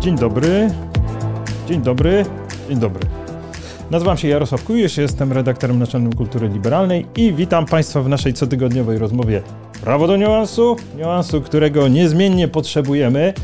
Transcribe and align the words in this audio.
Dzień 0.00 0.16
dobry. 0.16 0.70
Dzień 1.68 1.82
dobry. 1.82 2.24
Dzień 2.68 2.78
dobry. 2.78 3.08
Nazywam 3.90 4.16
się 4.16 4.28
Jarosław 4.28 4.64
Kujisz, 4.64 4.96
jestem 4.96 5.32
redaktorem 5.32 5.78
naczelnym 5.78 6.12
Kultury 6.12 6.48
Liberalnej 6.48 7.06
i 7.16 7.32
witam 7.32 7.66
Państwa 7.66 8.02
w 8.02 8.08
naszej 8.08 8.34
cotygodniowej 8.34 8.98
rozmowie 8.98 9.42
Prawo 9.84 10.06
do 10.06 10.16
niuansu, 10.16 10.76
niuansu, 10.96 11.40
którego 11.40 11.88
niezmiennie 11.88 12.48
potrzebujemy 12.48 13.34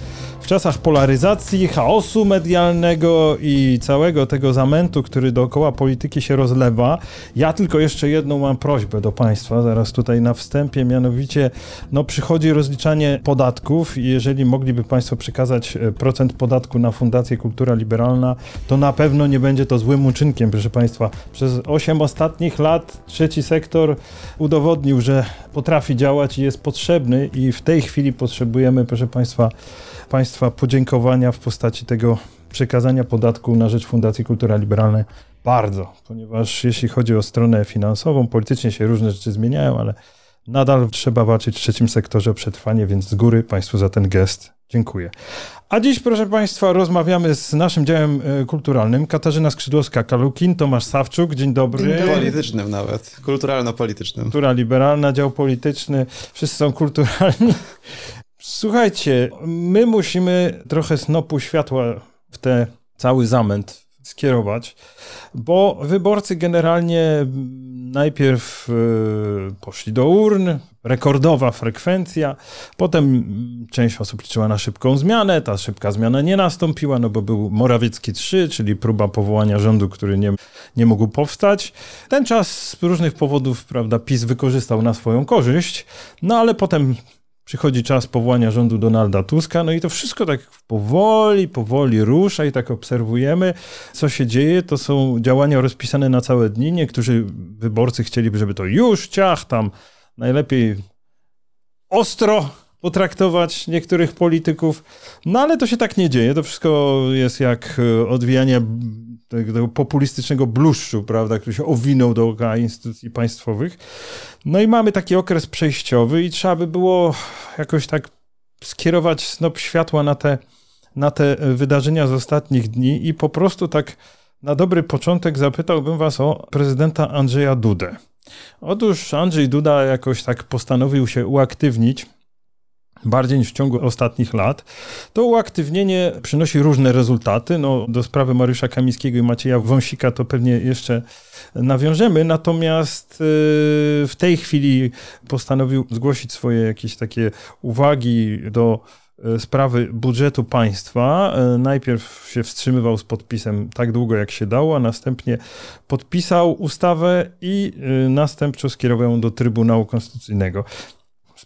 w 0.47 0.49
czasach 0.49 0.79
polaryzacji, 0.79 1.69
chaosu 1.69 2.25
medialnego 2.25 3.37
i 3.41 3.79
całego 3.83 4.27
tego 4.27 4.53
zamętu, 4.53 5.03
który 5.03 5.33
dookoła 5.33 5.73
polityki 5.73 6.23
się 6.23 6.37
rozlewa. 6.37 6.99
Ja 7.37 7.53
tylko 7.53 7.79
jeszcze 7.79 8.09
jedną 8.09 8.39
mam 8.39 8.57
prośbę 8.57 9.01
do 9.01 9.13
Państwa, 9.13 9.63
zaraz 9.63 9.93
tutaj 9.93 10.21
na 10.21 10.35
wstępie, 10.35 10.85
mianowicie 10.85 11.51
no, 11.93 12.05
przychodzi 12.05 12.53
rozliczanie 12.53 13.21
podatków 13.25 13.99
i 13.99 14.05
jeżeli 14.05 14.45
mogliby 14.45 14.85
Państwo 14.85 15.17
przekazać 15.17 15.77
e, 15.77 15.93
procent 15.93 16.33
podatku 16.33 16.79
na 16.79 16.91
Fundację 16.91 17.37
Kultura 17.37 17.75
Liberalna, 17.75 18.37
to 18.67 18.77
na 18.77 18.93
pewno 18.93 19.27
nie 19.27 19.41
będzie 19.41 19.67
to 19.67 19.79
złym 19.79 20.07
uczynkiem, 20.07 20.51
proszę 20.51 20.71
Państwa. 20.71 21.11
Przez 21.33 21.61
8 21.67 22.03
ostatnich 22.03 22.59
lat 22.59 23.03
trzeci 23.07 23.43
sektor 23.43 23.97
udowodnił, 24.39 25.01
że 25.01 25.25
potrafi 25.53 25.97
działać 25.97 26.39
i 26.39 26.43
jest 26.43 26.63
potrzebny 26.63 27.31
i 27.35 27.53
w 27.53 27.63
tej 27.63 27.83
chwili 27.83 28.13
potrzebujemy, 28.13 28.85
proszę 28.85 29.07
Państwa, 29.07 29.49
Państwa 30.09 30.51
podziękowania 30.51 31.33
w 31.33 31.39
postaci 31.39 31.87
tego 31.87 32.19
przekazania 32.51 33.05
podatku 33.05 33.57
na 33.57 33.69
rzecz 33.69 33.87
Fundacji 33.87 34.25
Kultura 34.25 34.57
Liberalnej 34.57 35.05
bardzo, 35.45 35.93
ponieważ 36.09 36.65
jeśli 36.65 36.89
chodzi 36.89 37.17
o 37.17 37.23
stronę 37.23 37.65
finansową, 37.65 38.27
politycznie 38.27 38.73
się 38.73 38.87
różne 38.87 39.11
rzeczy 39.11 39.33
zmieniają, 39.33 39.79
ale 39.79 39.95
nadal 40.47 40.89
trzeba 40.91 41.25
walczyć 41.25 41.57
w 41.57 41.61
trzecim 41.61 41.89
sektorze 41.89 42.31
o 42.31 42.35
przetrwanie, 42.35 42.87
więc 42.87 43.09
z 43.09 43.15
góry 43.15 43.43
Państwu 43.43 43.79
za 43.79 43.89
ten 43.89 44.09
gest 44.09 44.53
dziękuję. 44.69 45.11
A 45.69 45.81
dziś, 45.81 46.01
proszę 46.01 46.27
Państwa, 46.27 46.73
rozmawiamy 46.73 47.35
z 47.35 47.53
naszym 47.53 47.87
działem 47.87 48.23
e, 48.43 48.45
kulturalnym. 48.45 49.07
Katarzyna 49.07 49.49
Skrzydłowska-Kalukin, 49.49 50.57
Tomasz 50.57 50.85
Sawczuk, 50.85 51.35
dzień 51.35 51.55
dobry. 51.55 51.85
Dzień 51.85 51.99
dobry. 51.99 52.15
Politycznym 52.15 52.71
nawet, 52.71 53.17
kulturalno-politycznym. 53.25 54.25
Kultura 54.25 54.53
liberalna, 54.53 55.13
dział 55.13 55.31
polityczny, 55.31 56.07
wszyscy 56.33 56.57
są 56.57 56.73
kulturalni. 56.73 57.55
Słuchajcie, 58.49 59.31
my 59.47 59.87
musimy 59.87 60.63
trochę 60.69 60.99
snopu 60.99 61.41
światła 61.41 61.85
w 62.31 62.39
ten 62.39 62.67
cały 62.97 63.27
zamęt 63.27 63.87
skierować, 64.03 64.77
bo 65.35 65.79
wyborcy 65.83 66.37
generalnie 66.37 67.27
najpierw 67.93 68.69
e, 68.69 68.73
poszli 69.61 69.93
do 69.93 70.09
urn, 70.09 70.49
rekordowa 70.85 71.51
frekwencja, 71.51 72.37
potem 72.77 73.25
część 73.71 74.01
osób 74.01 74.23
liczyła 74.23 74.49
na 74.49 74.59
szybką 74.59 74.97
zmianę, 74.97 75.43
ta 75.43 75.57
szybka 75.57 75.93
zmiana 75.93 76.21
nie 76.21 76.37
nastąpiła, 76.37 76.99
no 76.99 77.11
bo 77.11 77.23
był 77.23 77.51
Morawiecki 77.51 78.13
3, 78.13 78.49
czyli 78.49 78.77
próba 78.77 79.09
powołania 79.09 79.59
rządu, 79.59 79.89
który 79.89 80.19
nie, 80.19 80.33
nie 80.77 80.87
mógł 80.87 81.09
powstać. 81.09 81.73
Ten 82.09 82.25
czas 82.25 82.69
z 82.69 82.83
różnych 82.83 83.15
powodów, 83.15 83.65
prawda, 83.65 83.99
PiS 83.99 84.25
wykorzystał 84.25 84.83
na 84.83 84.95
swoją 84.95 85.25
korzyść, 85.25 85.87
no 86.23 86.37
ale 86.37 86.55
potem 86.55 86.95
przychodzi 87.47 87.83
czas 87.83 88.07
powołania 88.07 88.51
rządu 88.51 88.79
Donalda 88.79 89.23
Tuska, 89.23 89.65
no 89.65 89.73
i 89.73 89.81
to 89.81 89.89
wszystko 89.89 90.27
tak 90.27 90.41
powoli, 90.67 91.49
powoli 91.49 92.03
rusza 92.05 92.45
i 92.45 92.53
tak 92.53 92.71
obserwujemy, 92.71 93.55
co 93.93 94.09
się 94.09 94.27
dzieje. 94.27 94.63
To 94.63 94.79
są 94.79 95.17
działania 95.21 95.61
rozpisane 95.61 96.09
na 96.09 96.21
całe 96.21 96.51
dni. 96.51 96.73
Niektórzy 96.73 97.25
wyborcy 97.59 98.05
chcieliby, 98.05 98.39
żeby 98.39 98.55
to 98.55 98.65
już 98.65 99.09
ciach 99.09 99.45
tam, 99.45 99.71
najlepiej 100.19 100.77
ostro 101.91 102.51
potraktować 102.81 103.67
niektórych 103.67 104.13
polityków, 104.13 104.85
no 105.27 105.41
ale 105.41 105.57
to 105.57 105.67
się 105.67 105.77
tak 105.77 105.97
nie 105.97 106.11
dzieje. 106.11 106.35
To 106.35 106.43
wszystko 106.43 107.03
jest 107.13 107.41
jak 107.41 107.81
odwijanie 108.09 108.61
tego 109.29 109.69
populistycznego 109.69 110.47
bluszczu, 110.47 111.03
prawda, 111.03 111.39
który 111.39 111.57
się 111.57 111.67
owinął 111.67 112.15
dookoła 112.15 112.57
instytucji 112.57 113.11
państwowych. 113.11 113.79
No 114.45 114.61
i 114.61 114.69
mamy 114.69 114.93
taki 114.93 115.17
okres 115.17 115.47
przejściowy 115.47 116.23
i 116.23 116.31
trzeba 116.31 116.57
by 116.57 116.67
było 116.67 117.15
jakoś 117.59 117.87
tak 117.87 118.09
skierować 118.65 119.27
snop 119.27 119.59
światła 119.59 120.03
na 120.03 120.15
te, 120.15 120.39
na 120.97 121.11
te 121.11 121.37
wydarzenia 121.55 122.07
z 122.07 122.13
ostatnich 122.13 122.69
dni 122.69 123.07
i 123.09 123.15
po 123.15 123.29
prostu 123.29 123.69
tak 123.69 123.97
na 124.43 124.55
dobry 124.55 124.83
początek 124.83 125.39
zapytałbym 125.39 125.99
was 125.99 126.21
o 126.21 126.47
prezydenta 126.51 127.11
Andrzeja 127.11 127.57
Dudę. 127.57 127.97
Otóż 128.61 129.15
Andrzej 129.15 129.49
Duda 129.49 129.83
jakoś 129.83 130.23
tak 130.23 130.45
postanowił 130.45 131.07
się 131.07 131.27
uaktywnić 131.27 132.07
bardziej 133.07 133.39
niż 133.39 133.51
w 133.51 133.53
ciągu 133.53 133.85
ostatnich 133.85 134.35
lat. 134.35 134.65
To 135.13 135.25
uaktywnienie 135.25 136.13
przynosi 136.23 136.59
różne 136.59 136.93
rezultaty. 136.93 137.59
No, 137.59 137.87
do 137.89 138.03
sprawy 138.03 138.35
Mariusza 138.35 138.69
Kamińskiego 138.69 139.19
i 139.19 139.23
Macieja 139.23 139.59
Wąsika 139.59 140.11
to 140.11 140.25
pewnie 140.25 140.53
jeszcze 140.53 141.03
nawiążemy, 141.55 142.25
natomiast 142.25 143.13
y, 143.15 143.17
w 144.09 144.13
tej 144.19 144.37
chwili 144.37 144.91
postanowił 145.29 145.87
zgłosić 145.91 146.33
swoje 146.33 146.61
jakieś 146.61 146.97
takie 146.97 147.31
uwagi 147.63 148.39
do 148.51 148.81
y, 149.37 149.41
sprawy 149.41 149.89
budżetu 149.93 150.45
państwa. 150.45 151.37
Y, 151.55 151.59
najpierw 151.59 152.29
się 152.33 152.43
wstrzymywał 152.43 152.99
z 152.99 153.05
podpisem 153.05 153.69
tak 153.75 153.93
długo, 153.93 154.17
jak 154.17 154.31
się 154.31 154.47
dało, 154.47 154.77
a 154.77 154.79
następnie 154.79 155.39
podpisał 155.89 156.63
ustawę 156.63 157.31
i 157.41 157.73
następczo 158.09 158.69
skierował 158.69 159.11
ją 159.11 159.21
do 159.21 159.31
Trybunału 159.31 159.87
Konstytucyjnego. 159.87 160.65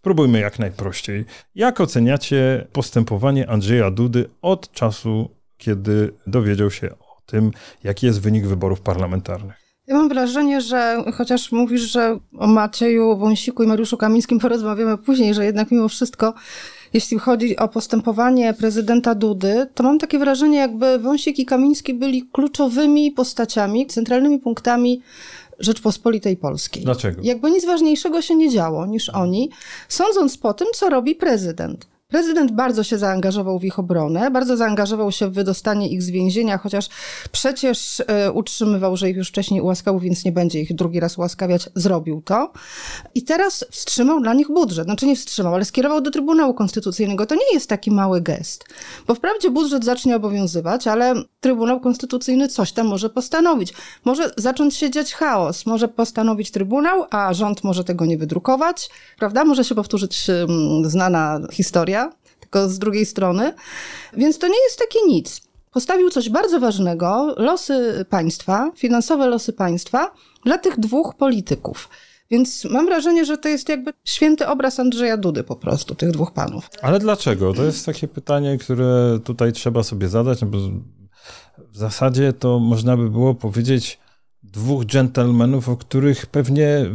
Spróbujmy 0.00 0.40
jak 0.40 0.58
najprościej. 0.58 1.24
Jak 1.54 1.80
oceniacie 1.80 2.66
postępowanie 2.72 3.50
Andrzeja 3.50 3.90
Dudy 3.90 4.30
od 4.42 4.72
czasu, 4.72 5.28
kiedy 5.56 6.12
dowiedział 6.26 6.70
się 6.70 6.90
o 6.90 7.20
tym, 7.26 7.50
jaki 7.84 8.06
jest 8.06 8.20
wynik 8.20 8.46
wyborów 8.46 8.80
parlamentarnych? 8.80 9.56
Ja 9.86 9.94
mam 9.94 10.08
wrażenie, 10.08 10.60
że 10.60 11.04
chociaż 11.14 11.52
mówisz, 11.52 11.82
że 11.82 12.18
o 12.38 12.46
Macieju 12.46 13.16
Wąsiku 13.16 13.62
i 13.62 13.66
Mariuszu 13.66 13.96
Kamińskim 13.96 14.38
porozmawiamy 14.38 14.98
później, 14.98 15.34
że 15.34 15.44
jednak 15.44 15.70
mimo 15.70 15.88
wszystko 15.88 16.34
jeśli 16.92 17.18
chodzi 17.18 17.56
o 17.56 17.68
postępowanie 17.68 18.54
prezydenta 18.54 19.14
Dudy, 19.14 19.66
to 19.74 19.82
mam 19.82 19.98
takie 19.98 20.18
wrażenie, 20.18 20.58
jakby 20.58 20.98
Wąsik 20.98 21.38
i 21.38 21.46
Kamiński 21.46 21.94
byli 21.94 22.28
kluczowymi 22.32 23.12
postaciami, 23.12 23.86
centralnymi 23.86 24.38
punktami 24.38 25.02
Rzeczpospolitej 25.60 26.36
Polskiej. 26.36 26.82
Dlaczego? 26.82 27.20
Jakby 27.24 27.50
nic 27.50 27.64
ważniejszego 27.64 28.22
się 28.22 28.36
nie 28.36 28.50
działo 28.50 28.86
niż 28.86 29.08
oni, 29.08 29.50
sądząc 29.88 30.38
po 30.38 30.54
tym, 30.54 30.68
co 30.74 30.90
robi 30.90 31.14
prezydent. 31.14 31.86
Prezydent 32.10 32.52
bardzo 32.52 32.82
się 32.82 32.98
zaangażował 32.98 33.58
w 33.58 33.64
ich 33.64 33.78
obronę, 33.78 34.30
bardzo 34.30 34.56
zaangażował 34.56 35.12
się 35.12 35.28
w 35.28 35.32
wydostanie 35.32 35.88
ich 35.88 36.02
z 36.02 36.10
więzienia, 36.10 36.58
chociaż 36.58 36.88
przecież 37.32 38.00
y, 38.00 38.04
utrzymywał, 38.32 38.96
że 38.96 39.10
ich 39.10 39.16
już 39.16 39.28
wcześniej 39.28 39.60
ułaskawił, 39.60 40.00
więc 40.00 40.24
nie 40.24 40.32
będzie 40.32 40.60
ich 40.60 40.74
drugi 40.74 41.00
raz 41.00 41.18
ułaskawiać. 41.18 41.68
Zrobił 41.74 42.22
to. 42.22 42.52
I 43.14 43.22
teraz 43.22 43.64
wstrzymał 43.70 44.20
dla 44.20 44.34
nich 44.34 44.48
budżet. 44.48 44.84
Znaczy 44.84 45.06
nie 45.06 45.16
wstrzymał, 45.16 45.54
ale 45.54 45.64
skierował 45.64 46.00
do 46.00 46.10
Trybunału 46.10 46.54
Konstytucyjnego. 46.54 47.26
To 47.26 47.34
nie 47.34 47.54
jest 47.54 47.68
taki 47.68 47.90
mały 47.90 48.20
gest. 48.20 48.64
Bo 49.06 49.14
wprawdzie 49.14 49.50
budżet 49.50 49.84
zacznie 49.84 50.16
obowiązywać, 50.16 50.86
ale 50.86 51.14
Trybunał 51.40 51.80
Konstytucyjny 51.80 52.48
coś 52.48 52.72
tam 52.72 52.86
może 52.86 53.10
postanowić. 53.10 53.74
Może 54.04 54.30
zacząć 54.36 54.76
się 54.76 54.90
dziać 54.90 55.14
chaos. 55.14 55.66
Może 55.66 55.88
postanowić 55.88 56.50
Trybunał, 56.50 57.06
a 57.10 57.34
rząd 57.34 57.64
może 57.64 57.84
tego 57.84 58.06
nie 58.06 58.18
wydrukować. 58.18 58.90
Prawda? 59.18 59.44
Może 59.44 59.64
się 59.64 59.74
powtórzyć 59.74 60.26
znana 60.84 61.40
historia 61.52 61.99
tylko 62.50 62.68
z 62.68 62.78
drugiej 62.78 63.06
strony. 63.06 63.52
Więc 64.16 64.38
to 64.38 64.48
nie 64.48 64.62
jest 64.64 64.78
takie 64.78 64.98
nic. 65.06 65.40
Postawił 65.72 66.10
coś 66.10 66.28
bardzo 66.28 66.60
ważnego, 66.60 67.34
losy 67.36 68.04
państwa, 68.10 68.72
finansowe 68.76 69.26
losy 69.26 69.52
państwa 69.52 70.12
dla 70.44 70.58
tych 70.58 70.80
dwóch 70.80 71.14
polityków. 71.14 71.88
Więc 72.30 72.64
mam 72.64 72.86
wrażenie, 72.86 73.24
że 73.24 73.38
to 73.38 73.48
jest 73.48 73.68
jakby 73.68 73.92
święty 74.04 74.46
obraz 74.46 74.80
Andrzeja 74.80 75.16
Dudy 75.16 75.44
po 75.44 75.56
prostu, 75.56 75.94
tych 75.94 76.10
dwóch 76.10 76.32
panów. 76.32 76.70
Ale 76.82 76.98
dlaczego? 76.98 77.54
To 77.54 77.64
jest 77.64 77.86
takie 77.86 78.08
pytanie, 78.08 78.58
które 78.58 79.18
tutaj 79.24 79.52
trzeba 79.52 79.82
sobie 79.82 80.08
zadać, 80.08 80.40
no 80.40 80.46
bo 80.46 80.58
w 81.72 81.76
zasadzie 81.78 82.32
to 82.32 82.58
można 82.58 82.96
by 82.96 83.10
było 83.10 83.34
powiedzieć 83.34 83.98
dwóch 84.42 84.84
dżentelmenów, 84.84 85.68
o 85.68 85.76
których 85.76 86.26
pewnie 86.26 86.86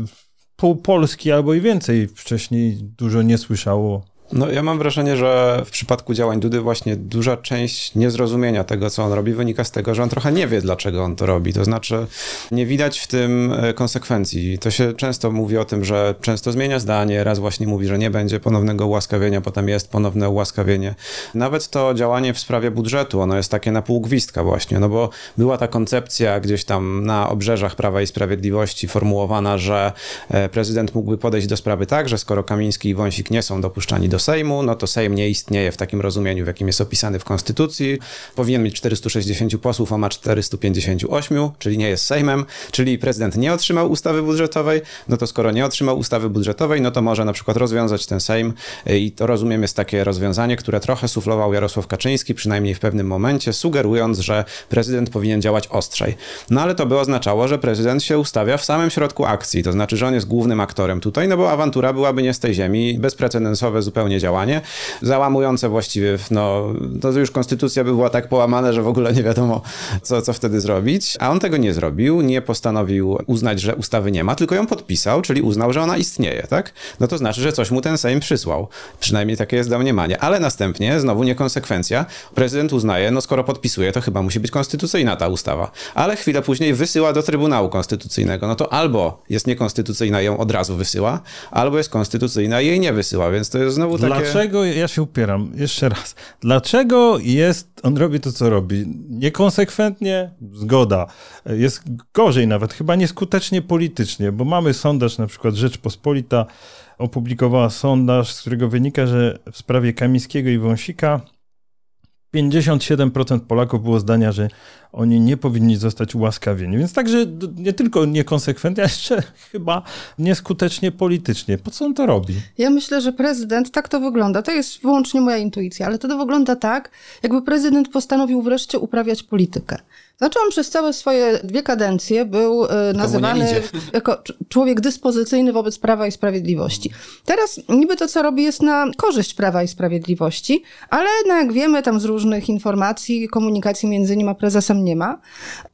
pół 0.55 0.75
Polski 0.75 1.31
albo 1.31 1.53
i 1.53 1.61
więcej 1.61 2.07
wcześniej 2.07 2.77
dużo 2.97 3.21
nie 3.21 3.37
słyszało 3.37 4.14
no 4.33 4.51
ja 4.51 4.63
mam 4.63 4.77
wrażenie, 4.77 5.17
że 5.17 5.61
w 5.65 5.69
przypadku 5.69 6.13
działań 6.13 6.39
Dudy 6.39 6.61
właśnie 6.61 6.95
duża 6.95 7.37
część 7.37 7.95
niezrozumienia 7.95 8.63
tego, 8.63 8.89
co 8.89 9.03
on 9.03 9.13
robi, 9.13 9.33
wynika 9.33 9.63
z 9.63 9.71
tego, 9.71 9.95
że 9.95 10.03
on 10.03 10.09
trochę 10.09 10.31
nie 10.31 10.47
wie, 10.47 10.61
dlaczego 10.61 11.03
on 11.03 11.15
to 11.15 11.25
robi. 11.25 11.53
To 11.53 11.65
znaczy 11.65 12.07
nie 12.51 12.65
widać 12.65 12.99
w 12.99 13.07
tym 13.07 13.53
e, 13.53 13.73
konsekwencji. 13.73 14.59
To 14.59 14.71
się 14.71 14.93
często 14.93 15.31
mówi 15.31 15.57
o 15.57 15.65
tym, 15.65 15.85
że 15.85 16.15
często 16.21 16.51
zmienia 16.51 16.79
zdanie, 16.79 17.23
raz 17.23 17.39
właśnie 17.39 17.67
mówi, 17.67 17.87
że 17.87 17.97
nie 17.97 18.09
będzie 18.09 18.39
ponownego 18.39 18.87
ułaskawienia, 18.87 19.41
potem 19.41 19.69
jest 19.69 19.89
ponowne 19.89 20.29
ułaskawienie. 20.29 20.95
Nawet 21.33 21.69
to 21.69 21.93
działanie 21.93 22.33
w 22.33 22.39
sprawie 22.39 22.71
budżetu, 22.71 23.21
ono 23.21 23.37
jest 23.37 23.51
takie 23.51 23.71
na 23.71 23.81
pół 23.81 24.01
gwizdka 24.01 24.43
właśnie, 24.43 24.79
no 24.79 24.89
bo 24.89 25.09
była 25.37 25.57
ta 25.57 25.67
koncepcja 25.67 26.39
gdzieś 26.39 26.65
tam 26.65 27.05
na 27.05 27.29
obrzeżach 27.29 27.75
Prawa 27.75 28.01
i 28.01 28.07
Sprawiedliwości 28.07 28.87
formułowana, 28.87 29.57
że 29.57 29.91
e, 30.29 30.49
prezydent 30.49 30.95
mógłby 30.95 31.17
podejść 31.17 31.47
do 31.47 31.57
sprawy 31.57 31.85
tak, 31.85 32.09
że 32.09 32.17
skoro 32.17 32.43
Kamiński 32.43 32.89
i 32.89 32.95
Wąsik 32.95 33.31
nie 33.31 33.41
są 33.41 33.61
dopuszczani 33.61 34.09
do 34.09 34.14
do 34.15 34.19
Sejmu, 34.19 34.63
no 34.63 34.75
to 34.75 34.87
Sejm 34.87 35.15
nie 35.15 35.29
istnieje 35.29 35.71
w 35.71 35.77
takim 35.77 36.01
rozumieniu, 36.01 36.43
w 36.43 36.47
jakim 36.47 36.67
jest 36.67 36.81
opisany 36.81 37.19
w 37.19 37.23
Konstytucji. 37.23 37.99
Powinien 38.35 38.63
mieć 38.63 38.75
460 38.75 39.57
posłów, 39.57 39.93
a 39.93 39.97
ma 39.97 40.09
458, 40.09 41.49
czyli 41.59 41.77
nie 41.77 41.89
jest 41.89 42.05
Sejmem, 42.05 42.45
czyli 42.71 42.97
prezydent 42.97 43.37
nie 43.37 43.53
otrzymał 43.53 43.91
ustawy 43.91 44.21
budżetowej, 44.21 44.81
no 45.07 45.17
to 45.17 45.27
skoro 45.27 45.51
nie 45.51 45.65
otrzymał 45.65 45.97
ustawy 45.97 46.29
budżetowej, 46.29 46.81
no 46.81 46.91
to 46.91 47.01
może 47.01 47.25
na 47.25 47.33
przykład 47.33 47.57
rozwiązać 47.57 48.05
ten 48.05 48.19
Sejm 48.19 48.53
i 48.85 49.11
to 49.11 49.27
rozumiem 49.27 49.61
jest 49.61 49.75
takie 49.75 50.03
rozwiązanie, 50.03 50.57
które 50.57 50.79
trochę 50.79 51.07
suflował 51.07 51.53
Jarosław 51.53 51.87
Kaczyński, 51.87 52.33
przynajmniej 52.33 52.75
w 52.75 52.79
pewnym 52.79 53.07
momencie, 53.07 53.53
sugerując, 53.53 54.19
że 54.19 54.43
prezydent 54.69 55.09
powinien 55.09 55.41
działać 55.41 55.67
ostrzej. 55.67 56.15
No 56.49 56.61
ale 56.61 56.75
to 56.75 56.85
by 56.85 56.99
oznaczało, 56.99 57.47
że 57.47 57.59
prezydent 57.59 58.03
się 58.03 58.19
ustawia 58.19 58.57
w 58.57 58.65
samym 58.65 58.89
środku 58.89 59.25
akcji, 59.25 59.63
to 59.63 59.71
znaczy, 59.71 59.97
że 59.97 60.07
on 60.07 60.13
jest 60.13 60.27
głównym 60.27 60.59
aktorem 60.59 61.01
tutaj, 61.01 61.27
no 61.27 61.37
bo 61.37 61.51
awantura 61.51 61.93
byłaby 61.93 62.23
nie 62.23 62.33
z 62.33 62.39
tej 62.39 62.53
ziemi, 62.53 62.99
bezprecedensowe 62.99 63.81
zupełnie 63.81 64.04
działanie, 64.19 64.61
załamujące 65.01 65.69
właściwie, 65.69 66.17
no 66.31 66.73
to 67.01 67.11
już 67.11 67.31
konstytucja 67.31 67.83
by 67.83 67.91
była 67.91 68.09
tak 68.09 68.29
połamana, 68.29 68.73
że 68.73 68.81
w 68.81 68.87
ogóle 68.87 69.13
nie 69.13 69.23
wiadomo, 69.23 69.61
co, 70.01 70.21
co 70.21 70.33
wtedy 70.33 70.61
zrobić, 70.61 71.17
a 71.19 71.31
on 71.31 71.39
tego 71.39 71.57
nie 71.57 71.73
zrobił, 71.73 72.21
nie 72.21 72.41
postanowił 72.41 73.17
uznać, 73.25 73.61
że 73.61 73.75
ustawy 73.75 74.11
nie 74.11 74.23
ma, 74.23 74.35
tylko 74.35 74.55
ją 74.55 74.67
podpisał, 74.67 75.21
czyli 75.21 75.41
uznał, 75.41 75.73
że 75.73 75.81
ona 75.81 75.97
istnieje, 75.97 76.47
tak? 76.49 76.73
No 76.99 77.07
to 77.07 77.17
znaczy, 77.17 77.41
że 77.41 77.53
coś 77.53 77.71
mu 77.71 77.81
ten 77.81 77.97
Sejm 77.97 78.19
przysłał. 78.19 78.67
Przynajmniej 78.99 79.37
takie 79.37 79.57
jest 79.57 79.69
domniemanie. 79.69 80.19
Ale 80.19 80.39
następnie, 80.39 80.99
znowu 80.99 81.23
niekonsekwencja, 81.23 82.05
prezydent 82.35 82.73
uznaje, 82.73 83.11
no 83.11 83.21
skoro 83.21 83.43
podpisuje, 83.43 83.91
to 83.91 84.01
chyba 84.01 84.21
musi 84.21 84.39
być 84.39 84.51
konstytucyjna 84.51 85.15
ta 85.15 85.27
ustawa. 85.27 85.71
Ale 85.95 86.15
chwilę 86.15 86.41
później 86.41 86.73
wysyła 86.73 87.13
do 87.13 87.23
Trybunału 87.23 87.69
Konstytucyjnego. 87.69 88.47
No 88.47 88.55
to 88.55 88.73
albo 88.73 89.23
jest 89.29 89.47
niekonstytucyjna 89.47 90.21
ją 90.21 90.37
od 90.37 90.51
razu 90.51 90.75
wysyła, 90.75 91.19
albo 91.51 91.77
jest 91.77 91.89
konstytucyjna 91.89 92.61
i 92.61 92.67
jej 92.67 92.79
nie 92.79 92.93
wysyła, 92.93 93.31
więc 93.31 93.49
to 93.49 93.57
jest 93.57 93.75
znowu 93.75 93.94
takie... 93.97 94.07
Dlaczego, 94.07 94.65
ja 94.65 94.87
się 94.87 95.01
upieram, 95.01 95.51
jeszcze 95.55 95.89
raz, 95.89 96.15
dlaczego 96.41 97.17
jest, 97.19 97.81
on 97.83 97.97
robi 97.97 98.19
to, 98.19 98.31
co 98.31 98.49
robi? 98.49 98.85
Niekonsekwentnie? 99.09 100.29
Zgoda. 100.53 101.07
Jest 101.45 101.83
gorzej 102.13 102.47
nawet, 102.47 102.73
chyba 102.73 102.95
nieskutecznie 102.95 103.61
politycznie, 103.61 104.31
bo 104.31 104.45
mamy 104.45 104.73
sondaż, 104.73 105.17
na 105.17 105.27
przykład 105.27 105.55
Rzeczpospolita 105.55 106.45
opublikowała 106.97 107.69
sondaż, 107.69 108.33
z 108.33 108.41
którego 108.41 108.69
wynika, 108.69 109.07
że 109.07 109.39
w 109.51 109.57
sprawie 109.57 109.93
Kamińskiego 109.93 110.49
i 110.49 110.57
Wąsika 110.57 111.21
57% 112.35 113.39
Polaków 113.39 113.83
było 113.83 113.99
zdania, 113.99 114.31
że 114.31 114.47
oni 114.91 115.19
nie 115.19 115.37
powinni 115.37 115.75
zostać 115.75 116.15
ułaskawieni. 116.15 116.77
Więc 116.77 116.93
także 116.93 117.25
nie 117.55 117.73
tylko 117.73 118.05
niekonsekwentnie, 118.05 118.83
ale 118.83 118.91
jeszcze 118.91 119.23
chyba 119.51 119.83
nieskutecznie 120.19 120.91
politycznie. 120.91 121.57
Po 121.57 121.71
co 121.71 121.85
on 121.85 121.93
to 121.93 122.05
robi? 122.05 122.33
Ja 122.57 122.69
myślę, 122.69 123.01
że 123.01 123.13
prezydent, 123.13 123.71
tak 123.71 123.89
to 123.89 123.99
wygląda. 123.99 124.41
To 124.41 124.51
jest 124.51 124.81
wyłącznie 124.81 125.21
moja 125.21 125.37
intuicja, 125.37 125.85
ale 125.85 125.97
to 125.97 126.17
wygląda 126.17 126.55
tak, 126.55 126.91
jakby 127.23 127.41
prezydent 127.41 127.89
postanowił 127.89 128.41
wreszcie 128.41 128.79
uprawiać 128.79 129.23
politykę. 129.23 129.77
Znaczy 130.17 130.39
on 130.45 130.49
przez 130.49 130.69
całe 130.69 130.93
swoje 130.93 131.39
dwie 131.43 131.63
kadencje 131.63 132.25
był 132.25 132.65
e, 132.65 132.93
nazywany 132.93 133.61
jako 133.93 134.23
człowiek 134.49 134.81
dyspozycyjny 134.81 135.53
wobec 135.53 135.79
Prawa 135.79 136.07
i 136.07 136.11
Sprawiedliwości. 136.11 136.91
Teraz 137.25 137.59
niby 137.69 137.95
to, 137.95 138.07
co 138.07 138.21
robi, 138.21 138.43
jest 138.43 138.61
na 138.61 138.85
korzyść 138.97 139.33
Prawa 139.33 139.63
i 139.63 139.67
Sprawiedliwości, 139.67 140.63
ale 140.89 141.09
no 141.27 141.33
jak 141.33 141.53
wiemy 141.53 141.83
tam 141.83 141.99
z 141.99 142.05
różnych 142.05 142.49
informacji, 142.49 143.29
komunikacji 143.29 143.89
między 143.89 144.17
nim 144.17 144.29
a 144.29 144.35
prezesem 144.35 144.83
nie 144.83 144.95
ma. 144.95 145.19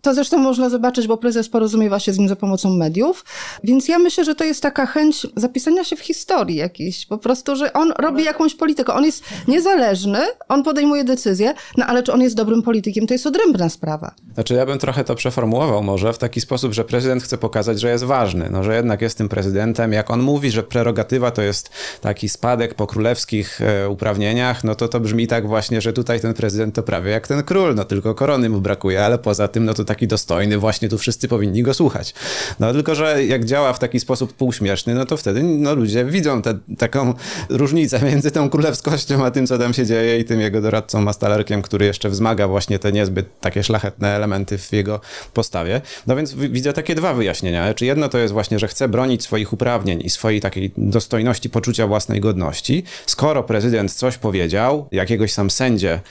To 0.01 0.13
zresztą 0.13 0.37
można 0.37 0.69
zobaczyć, 0.69 1.07
bo 1.07 1.17
prezes 1.17 1.49
porozumiewa 1.49 1.99
się 1.99 2.13
z 2.13 2.19
nim 2.19 2.27
za 2.27 2.35
pomocą 2.35 2.69
mediów. 2.69 3.25
Więc 3.63 3.87
ja 3.87 3.99
myślę, 3.99 4.23
że 4.23 4.35
to 4.35 4.43
jest 4.43 4.61
taka 4.61 4.85
chęć 4.85 5.27
zapisania 5.35 5.83
się 5.83 5.95
w 5.95 5.99
historii 5.99 6.55
jakiejś. 6.55 7.05
Po 7.05 7.17
prostu, 7.17 7.55
że 7.55 7.73
on 7.73 7.93
robi 7.99 8.23
jakąś 8.23 8.55
politykę. 8.55 8.93
On 8.93 9.05
jest 9.05 9.23
niezależny, 9.47 10.19
on 10.49 10.63
podejmuje 10.63 11.03
decyzje, 11.03 11.53
no 11.77 11.85
ale 11.85 12.03
czy 12.03 12.13
on 12.13 12.21
jest 12.21 12.35
dobrym 12.35 12.61
politykiem, 12.63 13.07
to 13.07 13.13
jest 13.13 13.27
odrębna 13.27 13.69
sprawa. 13.69 14.15
Znaczy 14.33 14.53
ja 14.53 14.65
bym 14.65 14.79
trochę 14.79 15.03
to 15.03 15.15
przeformułował 15.15 15.83
może 15.83 16.13
w 16.13 16.17
taki 16.17 16.41
sposób, 16.41 16.73
że 16.73 16.85
prezydent 16.85 17.23
chce 17.23 17.37
pokazać, 17.37 17.79
że 17.79 17.91
jest 17.91 18.03
ważny, 18.03 18.49
no 18.49 18.63
że 18.63 18.75
jednak 18.75 19.01
jest 19.01 19.17
tym 19.17 19.29
prezydentem. 19.29 19.93
Jak 19.93 20.11
on 20.11 20.21
mówi, 20.21 20.51
że 20.51 20.63
prerogatywa 20.63 21.31
to 21.31 21.41
jest 21.41 21.69
taki 22.01 22.29
spadek 22.29 22.73
po 22.73 22.87
królewskich 22.87 23.61
e, 23.61 23.89
uprawnieniach, 23.89 24.63
no 24.63 24.75
to 24.75 24.87
to 24.87 24.99
brzmi 24.99 25.27
tak 25.27 25.47
właśnie, 25.47 25.81
że 25.81 25.93
tutaj 25.93 26.19
ten 26.19 26.33
prezydent 26.33 26.75
to 26.75 26.83
prawie 26.83 27.11
jak 27.11 27.27
ten 27.27 27.43
król, 27.43 27.75
no 27.75 27.85
tylko 27.85 28.15
korony 28.15 28.49
mu 28.49 28.61
brakuje, 28.61 29.05
ale 29.05 29.17
poza 29.17 29.47
tym 29.47 29.65
no 29.65 29.73
to 29.73 29.85
taki 29.85 30.07
dostojny, 30.07 30.57
właśnie 30.57 30.89
tu 30.89 30.97
wszyscy 30.97 31.27
powinni 31.27 31.63
go 31.63 31.73
słuchać. 31.73 32.13
No 32.59 32.73
tylko, 32.73 32.95
że 32.95 33.25
jak 33.25 33.45
działa 33.45 33.73
w 33.73 33.79
taki 33.79 33.99
sposób 33.99 34.33
półśmieszny, 34.33 34.95
no 34.95 35.05
to 35.05 35.17
wtedy 35.17 35.43
no, 35.43 35.75
ludzie 35.75 36.05
widzą 36.05 36.41
te, 36.41 36.57
taką 36.77 37.13
różnicę 37.49 37.99
między 37.99 38.31
tą 38.31 38.49
królewskością, 38.49 39.25
a 39.25 39.31
tym, 39.31 39.47
co 39.47 39.57
tam 39.57 39.73
się 39.73 39.85
dzieje 39.85 40.19
i 40.19 40.25
tym 40.25 40.41
jego 40.41 40.61
doradcą 40.61 41.01
Mastalerkiem, 41.01 41.61
który 41.61 41.85
jeszcze 41.85 42.09
wzmaga 42.09 42.47
właśnie 42.47 42.79
te 42.79 42.91
niezbyt 42.91 43.39
takie 43.39 43.63
szlachetne 43.63 44.20
elementy 44.21 44.57
w 44.57 44.73
jego 44.73 44.99
postawie. 45.33 45.81
No 46.07 46.15
więc 46.15 46.33
widzę 46.33 46.73
takie 46.73 46.95
dwa 46.95 47.13
wyjaśnienia. 47.13 47.73
Czy 47.73 47.85
jedno 47.85 48.09
to 48.09 48.17
jest 48.17 48.33
właśnie, 48.33 48.59
że 48.59 48.67
chce 48.67 48.87
bronić 48.87 49.23
swoich 49.23 49.53
uprawnień 49.53 50.01
i 50.03 50.09
swojej 50.09 50.41
takiej 50.41 50.71
dostojności, 50.77 51.49
poczucia 51.49 51.87
własnej 51.87 52.19
godności. 52.19 52.83
Skoro 53.05 53.43
prezydent 53.43 53.93
coś 53.93 54.17
powiedział, 54.17 54.87
jakiegoś 54.91 55.33
sam 55.33 55.49
sędzie 55.49 56.01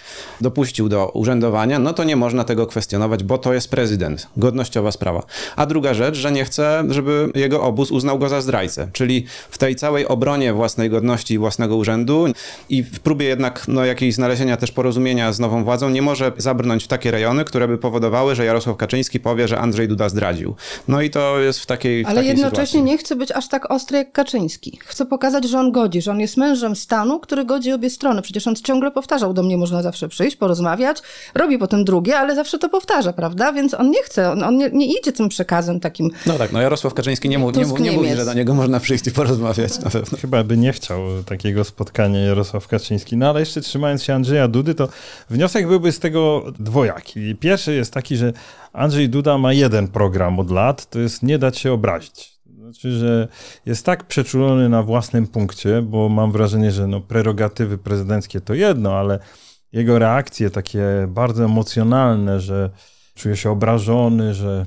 dopuścił 0.41 0.89
do 0.89 1.09
urzędowania, 1.09 1.79
no 1.79 1.93
to 1.93 2.05
nie 2.05 2.17
można 2.17 2.45
tego 2.45 2.67
kwestionować, 2.67 3.25
bo 3.25 3.39
to 3.39 3.55
jest 3.55 3.71
prezydent. 3.71 4.27
Godnościowa 4.37 4.93
sprawa. 4.93 5.23
A 5.57 5.67
druga 5.67 5.95
rzecz, 5.95 6.17
że 6.17 6.33
nie 6.33 6.45
chce, 6.45 6.85
żeby 6.89 7.31
jego 7.35 7.63
obóz 7.63 7.91
uznał 7.91 8.19
go 8.19 8.29
za 8.29 8.41
zdrajcę. 8.41 8.89
Czyli 8.93 9.27
w 9.51 9.59
tej 9.59 9.77
całej 9.77 10.07
obronie 10.07 10.53
własnej 10.53 10.91
godności 10.91 11.35
i 11.35 11.39
własnego 11.39 11.77
urzędu 11.77 12.27
i 12.69 12.83
w 12.83 13.01
próbie 13.01 13.27
jednak 13.27 13.65
no, 13.69 13.85
jakiejś 13.85 14.15
znalezienia 14.15 14.57
też 14.57 14.73
porozumienia 14.73 15.33
z 15.33 15.39
nową 15.41 15.65
władzą 15.65 15.91
nie 15.91 16.03
może 16.03 16.33
zabrnąć 16.37 16.85
w 16.85 16.89
takie 16.89 17.11
rejony, 17.11 17.45
które 17.45 17.69
by 17.69 17.79
powodowały, 17.79 18.00
że 18.33 18.45
Jarosław 18.45 18.77
Kaczyński 18.77 19.21
powie, 19.21 19.49
że 19.49 19.59
Andrzej 19.59 19.89
Duda 19.89 20.09
zdradził. 20.09 20.55
No 20.89 21.03
i 21.03 21.11
to 21.11 21.39
jest 21.39 21.61
w 21.61 21.67
takiej. 21.67 22.05
W 22.05 22.07
Ale 22.07 22.17
takiej 22.17 22.29
jednocześnie 22.29 22.67
sytuacji. 22.67 22.83
nie 22.83 22.99
chce 22.99 23.17
być 23.17 23.33
aż 23.33 23.49
tak 23.49 23.71
ostry 23.71 23.99
jak 23.99 24.13
Kaczyński. 24.13 24.79
Chce 24.85 25.07
pokazać, 25.07 25.45
że 25.49 25.59
on 25.59 25.73
godzi, 25.73 26.03
że 26.03 26.11
on 26.11 26.21
jest 26.21 26.37
mężem 26.37 26.77
stanu, 26.77 27.21
który 27.21 27.45
godzi 27.45 27.73
obie 27.73 27.91
strony. 27.91 28.23
Przecież 28.23 28.47
on 28.47 28.55
ciągle 28.57 28.91
powtarzał, 28.91 29.35
do 29.35 29.43
mnie 29.43 29.57
można 29.57 29.83
zawsze 29.83 30.09
przyjść, 30.09 30.37
porozmawiać, 30.37 30.99
robi 31.35 31.59
potem 31.59 31.85
drugie, 31.85 32.19
ale 32.19 32.35
zawsze 32.35 32.59
to 32.59 32.69
powtarza, 32.69 33.13
prawda? 33.13 33.53
Więc 33.53 33.75
on 33.75 33.91
nie 33.91 34.03
chce, 34.03 34.31
on, 34.31 34.43
on 34.43 34.57
nie, 34.57 34.71
nie, 34.71 34.87
idzie 34.87 35.13
tym 35.13 35.29
przekazem 35.29 35.81
takim. 35.81 36.11
No 36.27 36.39
tak, 36.39 36.53
no 36.53 36.61
Jarosław 36.61 36.95
Kaczyński 36.95 37.29
nie, 37.29 37.39
mu, 37.39 37.51
nie, 37.51 37.65
nie, 37.65 37.81
nie 37.81 37.93
mówi, 37.93 38.15
że 38.17 38.25
do 38.25 38.35
niego 38.35 38.55
można 38.55 38.81
przyjść 38.81 39.07
i 39.07 39.11
porozmawiać 39.11 39.79
na 39.79 39.91
pewno. 39.91 40.19
Chyba 40.19 40.45
by 40.45 40.57
nie 40.57 40.73
chciał 40.73 41.01
takiego 41.27 41.65
spotkania 41.65 42.21
Jarosław 42.21 42.69
Kaczyński. 42.69 43.17
No 43.17 43.31
ale 43.31 43.41
jeszcze 43.41 43.61
trzymając 43.61 44.03
się 44.03 44.15
Andrzeja 44.15 44.49
Dudy, 44.49 44.75
to 44.75 44.89
wniosek 45.31 45.69
byłby 45.69 45.93
z 45.93 45.99
tego 45.99 46.45
dwojaki. 46.59 47.35
Pierwszy 47.35 47.75
jest 47.75 47.90
taki, 47.93 48.17
że 48.17 48.33
Andrzej 48.73 49.09
Duda 49.09 49.39
ma 49.39 49.53
jeden 49.53 49.89
program 49.89 50.39
od 50.39 50.51
lat, 50.51 50.91
to 50.91 50.99
jest 50.99 51.23
nie 51.23 51.39
dać 51.39 51.59
się 51.59 51.73
obrazić. 51.73 52.41
Znaczy, 52.55 52.93
że 52.93 53.29
jest 53.67 53.87
tak 53.87 54.05
przeczulony 54.05 54.69
na 54.69 54.83
własnym 54.83 55.27
punkcie, 55.27 55.83
bo 55.83 56.09
mam 56.09 56.33
wrażenie, 56.33 56.71
że 56.71 56.87
no 56.87 57.01
prerogatywy 57.01 57.79
prezydenckie 57.79 58.41
to 58.41 58.55
jedno, 58.55 58.93
ale 58.93 59.19
jego 59.73 59.99
reakcje 59.99 60.51
takie 60.51 60.85
bardzo 61.09 61.45
emocjonalne, 61.45 62.41
że 62.41 62.71
czuje 63.15 63.37
się 63.37 63.51
obrażony, 63.51 64.35
że 64.35 64.67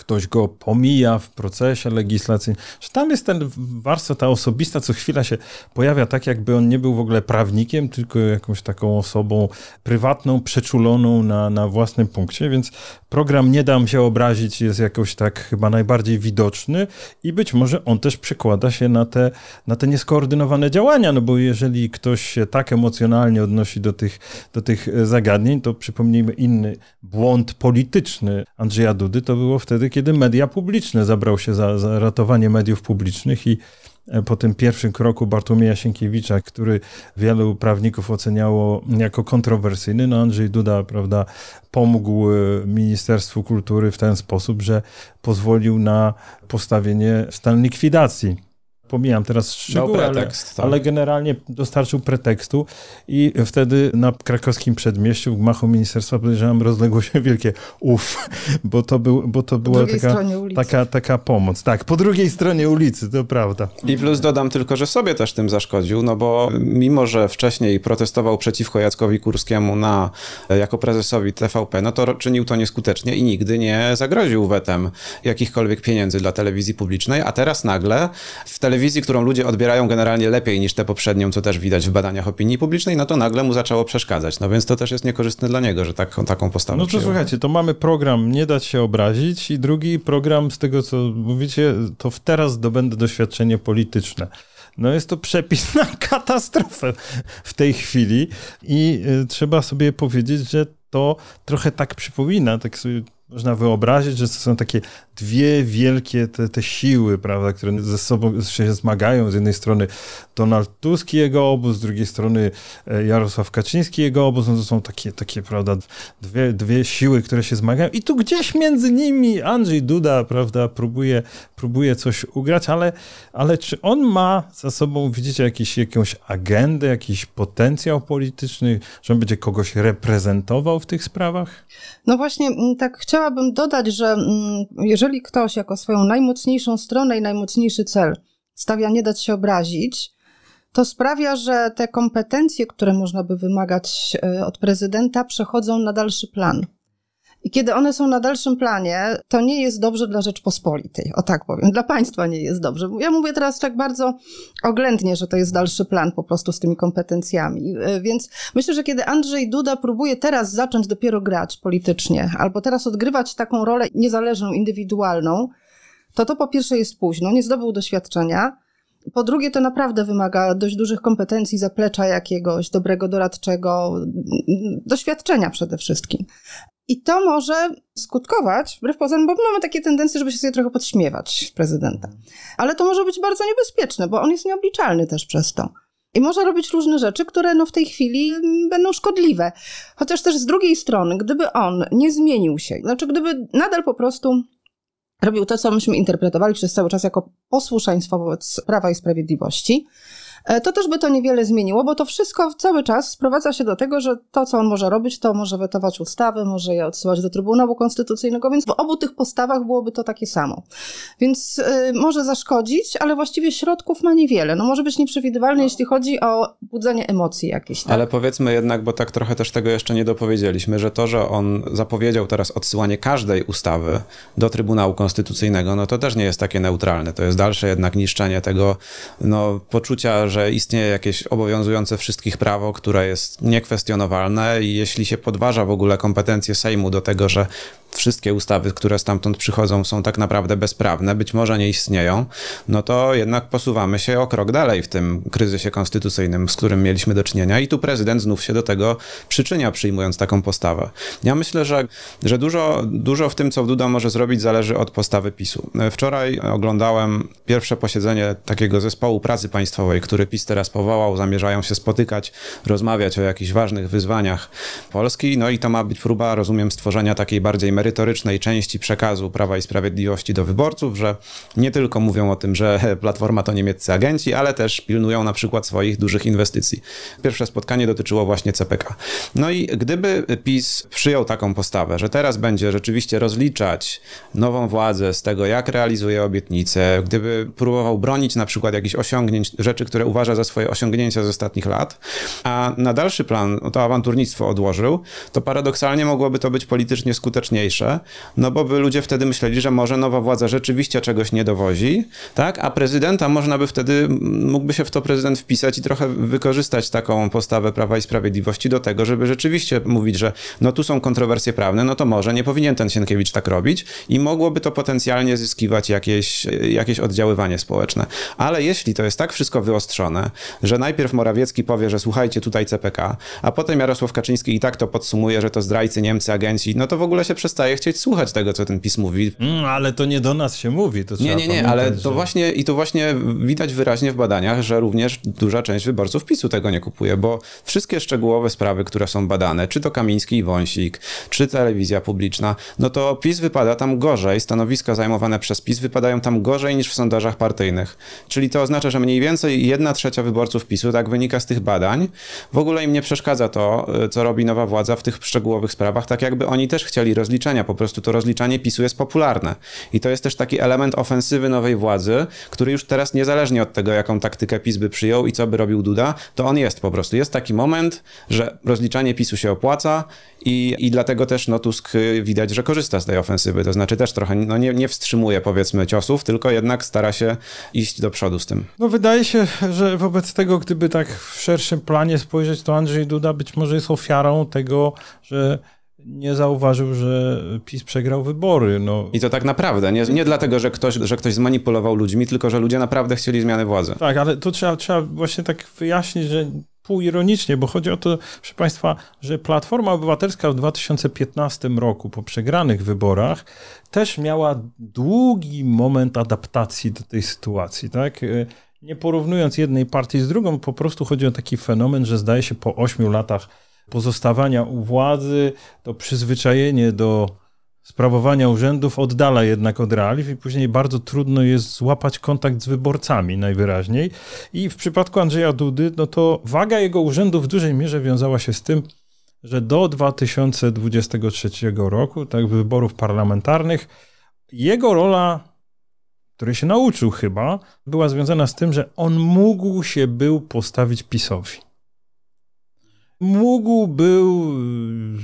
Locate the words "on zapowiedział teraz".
221.28-222.50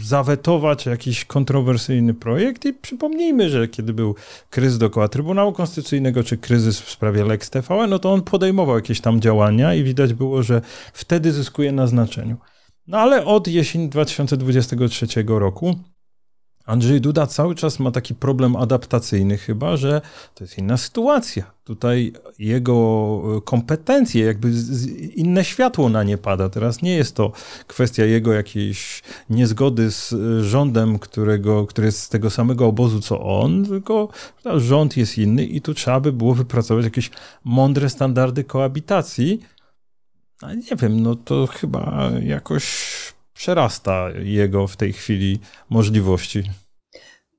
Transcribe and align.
zawetować 0.03 0.87
jakiś 0.87 1.25
kontrowersyjny 1.25 2.15
projekt 2.15 2.65
i 2.65 2.73
przypomnijmy, 2.73 3.51
że 3.51 3.69
kiedy 3.69 3.93
był 3.93 4.15
kryzys 4.51 4.79
dookoła 4.79 5.09
Trybunału 5.09 5.53
Konstytucyjnego 5.53 6.25
czy 6.25 6.39
kryzys 6.39 6.81
w 6.81 6.91
sprawie 6.91 7.25
Lex 7.25 7.51
TVN, 7.51 7.91
no 7.91 7.99
to 7.99 8.13
on 8.13 8.23
podejmował 8.23 8.77
jakieś 8.77 9.01
tam 9.01 9.21
działania 9.21 9.75
i 9.75 9.85
widać 9.85 10.15
było, 10.15 10.43
że 10.43 10.63
wtedy 10.93 11.33
zyskuje 11.33 11.73
na 11.73 11.87
znaczeniu. 11.87 12.37
No 12.87 12.99
ale 12.99 13.25
od 13.25 13.49
jesieni 13.49 13.89
2023 13.89 15.07
roku 15.27 15.77
Andrzej 16.67 17.01
Duda 17.01 17.27
cały 17.27 17.55
czas 17.55 17.79
ma 17.79 17.91
taki 17.91 18.15
problem 18.15 18.57
adaptacyjny, 18.57 19.39
chyba 19.39 19.77
że 19.77 20.01
to 20.35 20.45
jest 20.45 20.59
inna 20.59 20.77
sytuacja. 20.77 21.57
Tutaj 21.65 22.13
jego 22.39 23.43
kompetencje, 23.45 24.25
jakby 24.25 24.51
inne 25.15 25.45
światło 25.45 25.89
na 25.89 26.03
nie 26.03 26.19
pada. 26.19 26.49
Teraz 26.49 26.83
nie 26.83 26.97
jest 26.97 27.17
to 27.17 27.33
kwestia 27.67 28.05
jego 28.05 28.33
jakiejś 28.33 29.03
niezgody 29.31 29.91
z 29.91 30.15
rządem, 30.45 30.99
którego, 30.99 31.67
który 31.67 31.87
jest 31.87 32.01
z 32.01 32.09
tego 32.09 32.31
samego 32.31 32.67
obozu 32.67 33.01
co 33.01 33.21
on, 33.21 33.65
tylko 33.65 34.09
rząd 34.57 34.97
jest 34.97 35.19
inny 35.19 35.45
i 35.45 35.61
tu 35.61 35.75
trzeba 35.75 36.01
by 36.01 36.13
było 36.13 36.35
wypracować 36.35 36.85
jakieś 36.85 37.11
mądre 37.45 37.89
standardy 37.91 38.45
koabitacji. 38.45 39.41
A 40.43 40.55
nie 40.55 40.77
wiem, 40.79 41.03
no 41.03 41.15
to 41.15 41.47
chyba 41.47 42.11
jakoś 42.23 42.87
przerasta 43.37 44.11
jego 44.23 44.67
w 44.67 44.77
tej 44.77 44.93
chwili 44.93 45.39
możliwości. 45.71 46.43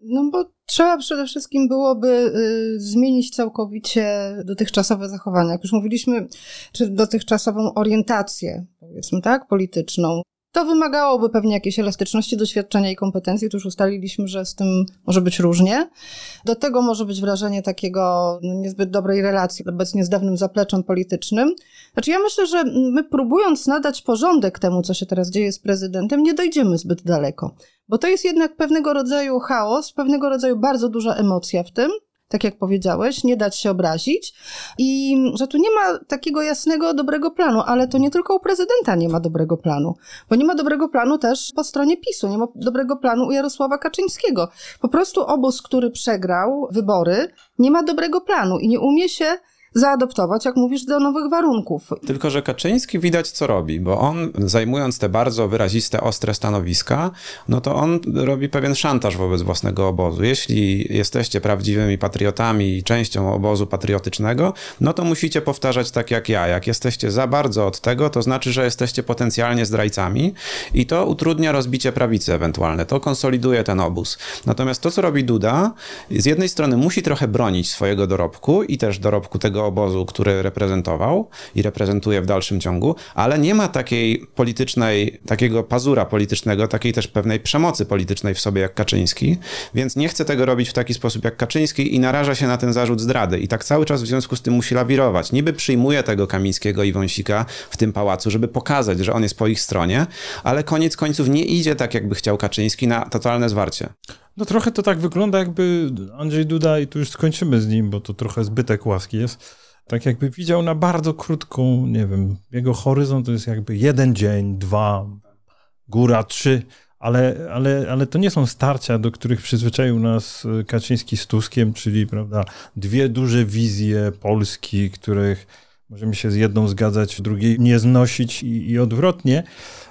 No 0.02 0.30
bo 0.32 0.46
trzeba 0.66 0.98
przede 0.98 1.26
wszystkim 1.26 1.68
byłoby 1.68 2.08
y, 2.08 2.80
zmienić 2.80 3.36
całkowicie 3.36 4.36
dotychczasowe 4.46 5.10
zachowania. 5.10 5.52
Jak 5.52 5.64
już 5.64 5.72
mówiliśmy, 5.74 6.28
czy 6.72 6.90
dotychczasową 6.90 7.74
orientację, 7.74 8.66
powiedzmy 8.80 9.22
tak, 9.22 9.48
polityczną. 9.48 10.22
To 10.52 10.66
wymagałoby 10.66 11.30
pewnie 11.30 11.54
jakiejś 11.54 11.80
elastyczności, 11.80 12.38
doświadczenia 12.38 12.92
i 12.92 12.96
kompetencji. 12.96 13.50
Tu 13.50 13.58
już 13.58 13.66
ustaliliśmy, 13.66 14.28
że 14.28 14.46
z 14.46 14.56
tym 14.56 14.86
może 15.08 15.22
być 15.22 15.40
różnie. 15.40 15.90
Do 16.46 16.56
tego 16.56 16.82
może 16.82 17.06
być 17.06 17.22
wrażenie 17.22 17.62
takiego 17.62 18.40
no, 18.44 18.54
niezbyt 18.54 18.90
dobrej 18.90 19.22
relacji 19.22 19.66
obecnie 19.66 20.06
z 20.06 20.10
dawnym 20.10 20.38
zapleczem 20.38 20.84
politycznym. 20.84 21.56
Znaczy, 21.94 22.12
ja 22.12 22.20
myślę, 22.20 22.48
że 22.48 22.64
my 22.92 23.04
próbując 23.04 23.68
nadać 23.68 24.02
porządek 24.02 24.60
temu, 24.60 24.82
co 24.82 24.94
się 24.94 25.06
teraz 25.06 25.30
dzieje 25.30 25.52
z 25.52 25.60
prezydentem, 25.60 26.24
nie 26.24 26.34
dojdziemy 26.34 26.78
zbyt 26.78 27.04
daleko. 27.04 27.56
Bo 27.90 27.98
to 27.98 28.08
jest 28.08 28.26
jednak 28.26 28.56
pewnego 28.56 28.94
rodzaju 28.94 29.40
chaos, 29.40 29.94
pewnego 29.94 30.30
rodzaju 30.30 30.58
bardzo 30.60 30.90
duża 30.90 31.14
emocja 31.14 31.64
w 31.64 31.72
tym 31.72 31.92
tak 32.28 32.44
jak 32.44 32.58
powiedziałeś, 32.58 33.24
nie 33.24 33.38
dać 33.38 33.60
się 33.60 33.72
obrazić 33.72 34.34
i 34.78 35.16
że 35.34 35.48
tu 35.48 35.58
nie 35.58 35.72
ma 35.72 36.00
takiego 36.08 36.42
jasnego, 36.42 36.94
dobrego 36.94 37.32
planu, 37.32 37.62
ale 37.66 37.88
to 37.88 37.98
nie 37.98 38.12
tylko 38.12 38.36
u 38.36 38.40
prezydenta 38.40 38.96
nie 38.96 39.10
ma 39.10 39.20
dobrego 39.20 39.58
planu, 39.58 39.96
bo 40.30 40.36
nie 40.36 40.46
ma 40.46 40.56
dobrego 40.56 40.90
planu 40.90 41.18
też 41.18 41.52
po 41.56 41.63
stronie 41.63 41.98
PiSu, 41.98 42.28
nie 42.28 42.38
ma 42.38 42.48
dobrego 42.56 42.98
planu 42.98 43.28
u 43.28 43.32
Jarosława 43.32 43.78
Kaczyńskiego. 43.78 44.50
Po 44.82 44.88
prostu 44.88 45.22
obóz, 45.22 45.62
który 45.62 45.92
przegrał 45.92 46.68
wybory, 46.72 47.28
nie 47.60 47.72
ma 47.72 47.84
dobrego 47.84 48.22
planu 48.22 48.60
i 48.60 48.68
nie 48.68 48.80
umie 48.80 49.10
się 49.10 49.38
zaadoptować, 49.73 50.45
jak 50.45 50.56
mówisz, 50.56 50.86
do 50.86 50.99
nowych 50.99 51.30
warunków. 51.30 51.89
Tylko, 52.08 52.30
że 52.30 52.41
Kaczyński 52.41 52.99
widać, 52.99 53.32
co 53.32 53.47
robi, 53.47 53.80
bo 53.80 53.99
on 53.99 54.32
zajmując 54.38 54.99
te 54.99 55.10
bardzo 55.10 55.47
wyraziste, 55.47 56.01
ostre 56.01 56.34
stanowiska, 56.34 57.12
no 57.47 57.62
to 57.62 57.75
on 57.75 57.99
robi 58.13 58.49
pewien 58.49 58.75
szantaż 58.75 59.17
wobec 59.17 59.41
własnego 59.41 59.88
obozu. 59.88 60.23
Jeśli 60.23 60.88
jesteście 60.97 61.41
prawdziwymi 61.41 61.97
patriotami 61.97 62.77
i 62.77 62.84
częścią 62.84 63.34
obozu 63.34 63.67
patriotycznego, 63.67 64.53
no 64.82 64.93
to 64.93 65.03
musicie 65.03 65.41
powtarzać 65.41 65.91
tak 65.91 66.12
jak 66.12 66.30
ja. 66.30 66.47
Jak 66.47 66.67
jesteście 66.67 67.12
za 67.12 67.27
bardzo 67.27 67.67
od 67.67 67.82
tego, 67.82 68.10
to 68.10 68.21
znaczy, 68.21 68.51
że 68.51 68.63
jesteście 68.63 69.03
potencjalnie 69.03 69.65
zdrajcami 69.65 70.34
i 70.73 70.86
to 70.86 71.06
utrudnia 71.06 71.51
rozbicie 71.51 71.91
prawicy 71.91 72.34
ewentualne. 72.34 72.86
To 72.86 72.99
konsoliduje 72.99 73.63
ten 73.63 73.80
obóz. 73.80 74.17
Natomiast 74.45 74.82
to, 74.82 74.91
co 74.91 75.01
robi 75.01 75.23
Duda, 75.23 75.73
z 76.12 76.25
jednej 76.25 76.49
strony 76.49 76.77
musi 76.77 77.01
trochę 77.01 77.27
bronić 77.27 77.69
swojego 77.71 78.08
dorobku 78.08 78.63
i 78.63 78.77
też 78.77 78.99
dorobku 78.99 79.39
tego 79.39 79.57
obozu, 79.65 80.06
który 80.06 80.41
reprezentował 80.41 81.30
i 81.56 81.62
reprezentuje 81.62 82.22
w 82.22 82.26
dalszym 82.26 82.60
ciągu, 82.60 82.96
ale 83.15 83.39
nie 83.39 83.56
ma 83.56 83.67
takiej 83.67 84.28
politycznej, 84.36 85.20
takiego 85.26 85.63
pazura 85.63 86.06
politycznego, 86.06 86.67
takiej 86.67 86.93
też 86.93 87.08
pewnej 87.08 87.39
przemocy 87.39 87.86
politycznej 87.86 88.34
w 88.34 88.39
sobie 88.39 88.62
jak 88.62 88.74
Kaczyński, 88.74 89.38
więc 89.76 89.96
nie 89.96 90.10
chce 90.10 90.26
tego 90.26 90.46
robić 90.46 90.70
w 90.70 90.74
taki 90.74 90.93
sposób 90.93 91.24
jak 91.26 91.38
Kaczyński 91.38 91.96
i 91.96 92.00
naraża 92.00 92.36
się 92.36 92.48
na 92.48 92.58
ten 92.58 92.74
zarzut 92.74 93.02
zdrady. 93.02 93.39
I 93.39 93.48
tak 93.48 93.63
cały 93.63 93.86
czas 93.86 94.04
w 94.04 94.08
związku 94.08 94.36
z 94.36 94.41
tym 94.41 94.54
musi 94.54 94.76
lawirować. 94.76 95.32
Niby 95.32 95.54
przyjmuje 95.54 96.04
tego 96.04 96.28
Kamińskiego 96.28 96.84
i 96.84 96.91
Wąsika 96.91 97.46
w 97.70 97.78
tym 97.78 97.93
pałacu, 97.93 98.32
żeby 98.32 98.48
pokazać, 98.48 99.00
że 99.00 99.13
on 99.13 99.24
jest 99.24 99.38
po 99.38 99.48
ich 99.48 99.62
stronie, 99.62 100.06
ale 100.43 100.63
koniec 100.63 100.98
końców 100.98 101.30
nie 101.30 101.43
idzie 101.43 101.76
tak, 101.76 101.93
jakby 101.93 102.15
chciał 102.15 102.38
Kaczyński 102.38 102.88
na 102.88 103.06
totalne 103.06 103.50
zwarcie. 103.50 103.89
No 104.38 104.45
trochę 104.45 104.71
to 104.71 104.84
tak 104.84 105.00
wygląda, 105.00 105.39
jakby 105.39 105.91
Andrzej 106.17 106.45
Duda, 106.45 106.80
i 106.80 106.88
tu 106.88 107.00
już 107.00 107.10
skończymy 107.10 107.62
z 107.62 107.67
nim, 107.67 107.89
bo 107.89 108.00
to 108.00 108.13
trochę 108.13 108.43
zbytek 108.43 108.86
łaski 108.86 109.17
jest, 109.17 109.56
tak 109.88 110.06
jakby 110.06 110.30
widział 110.30 110.63
na 110.63 110.76
bardzo 110.76 111.13
krótką, 111.13 111.88
nie 111.88 112.08
wiem, 112.08 112.36
jego 112.52 112.73
horyzont 112.73 113.26
to 113.26 113.32
jest 113.32 113.47
jakby 113.47 113.78
jeden 113.78 114.15
dzień, 114.15 114.58
dwa, 114.58 115.06
góra 115.88 116.23
trzy, 116.23 116.62
ale, 117.00 117.50
ale, 117.54 117.88
ale 117.91 118.08
to 118.08 118.17
nie 118.17 118.32
są 118.32 118.45
starcia, 118.45 119.00
do 119.00 119.12
których 119.12 119.41
przyzwyczaił 119.41 120.00
nas 120.00 120.47
Kaczyński 120.67 121.17
z 121.17 121.28
Tuskiem, 121.28 121.73
czyli 121.73 122.08
prawda, 122.08 122.43
dwie 122.76 123.10
duże 123.10 123.45
wizje 123.45 124.12
Polski, 124.19 124.91
których 124.91 125.66
możemy 125.89 126.15
się 126.15 126.32
z 126.32 126.36
jedną 126.36 126.67
zgadzać, 126.67 127.21
drugiej 127.21 127.60
nie 127.60 127.80
znosić 127.80 128.43
i, 128.43 128.69
i 128.69 128.80
odwrotnie. 128.80 129.43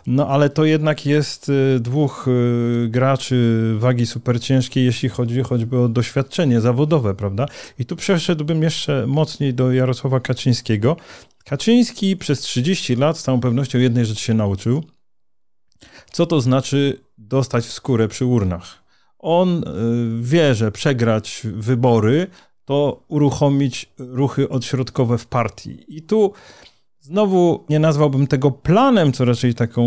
No 0.06 0.28
ale 0.28 0.50
to 0.50 0.64
jednak 0.64 1.06
jest 1.06 1.48
y, 1.48 1.80
dwóch 1.80 2.28
y, 2.28 2.88
graczy 2.88 3.72
wagi 3.78 4.06
superciężkiej, 4.06 4.84
jeśli 4.84 5.08
chodzi 5.08 5.40
choćby 5.40 5.78
o 5.78 5.88
doświadczenie 5.88 6.60
zawodowe, 6.60 7.14
prawda? 7.14 7.46
I 7.78 7.84
tu 7.84 7.96
przeszedłbym 7.96 8.62
jeszcze 8.62 9.06
mocniej 9.06 9.54
do 9.54 9.72
Jarosława 9.72 10.20
Kaczyńskiego. 10.20 10.96
Kaczyński 11.44 12.16
przez 12.16 12.40
30 12.40 12.96
lat 12.96 13.18
z 13.18 13.22
całą 13.22 13.40
pewnością 13.40 13.78
jednej 13.78 14.06
rzeczy 14.06 14.22
się 14.22 14.34
nauczył. 14.34 14.84
Co 16.12 16.26
to 16.26 16.40
znaczy 16.40 17.00
dostać 17.18 17.64
w 17.64 17.72
skórę 17.72 18.08
przy 18.08 18.24
urnach? 18.24 18.82
On 19.18 19.58
y, 19.58 20.22
wie, 20.22 20.54
że 20.54 20.72
przegrać 20.72 21.42
wybory 21.44 22.26
to 22.66 23.02
uruchomić 23.08 23.90
ruchy 23.98 24.48
odśrodkowe 24.48 25.18
w 25.18 25.26
partii. 25.26 25.84
I 25.88 26.02
tu 26.02 26.32
Znowu 27.06 27.64
nie 27.68 27.78
nazwałbym 27.78 28.26
tego 28.26 28.50
planem, 28.50 29.12
co 29.12 29.24
raczej 29.24 29.54
taką 29.54 29.82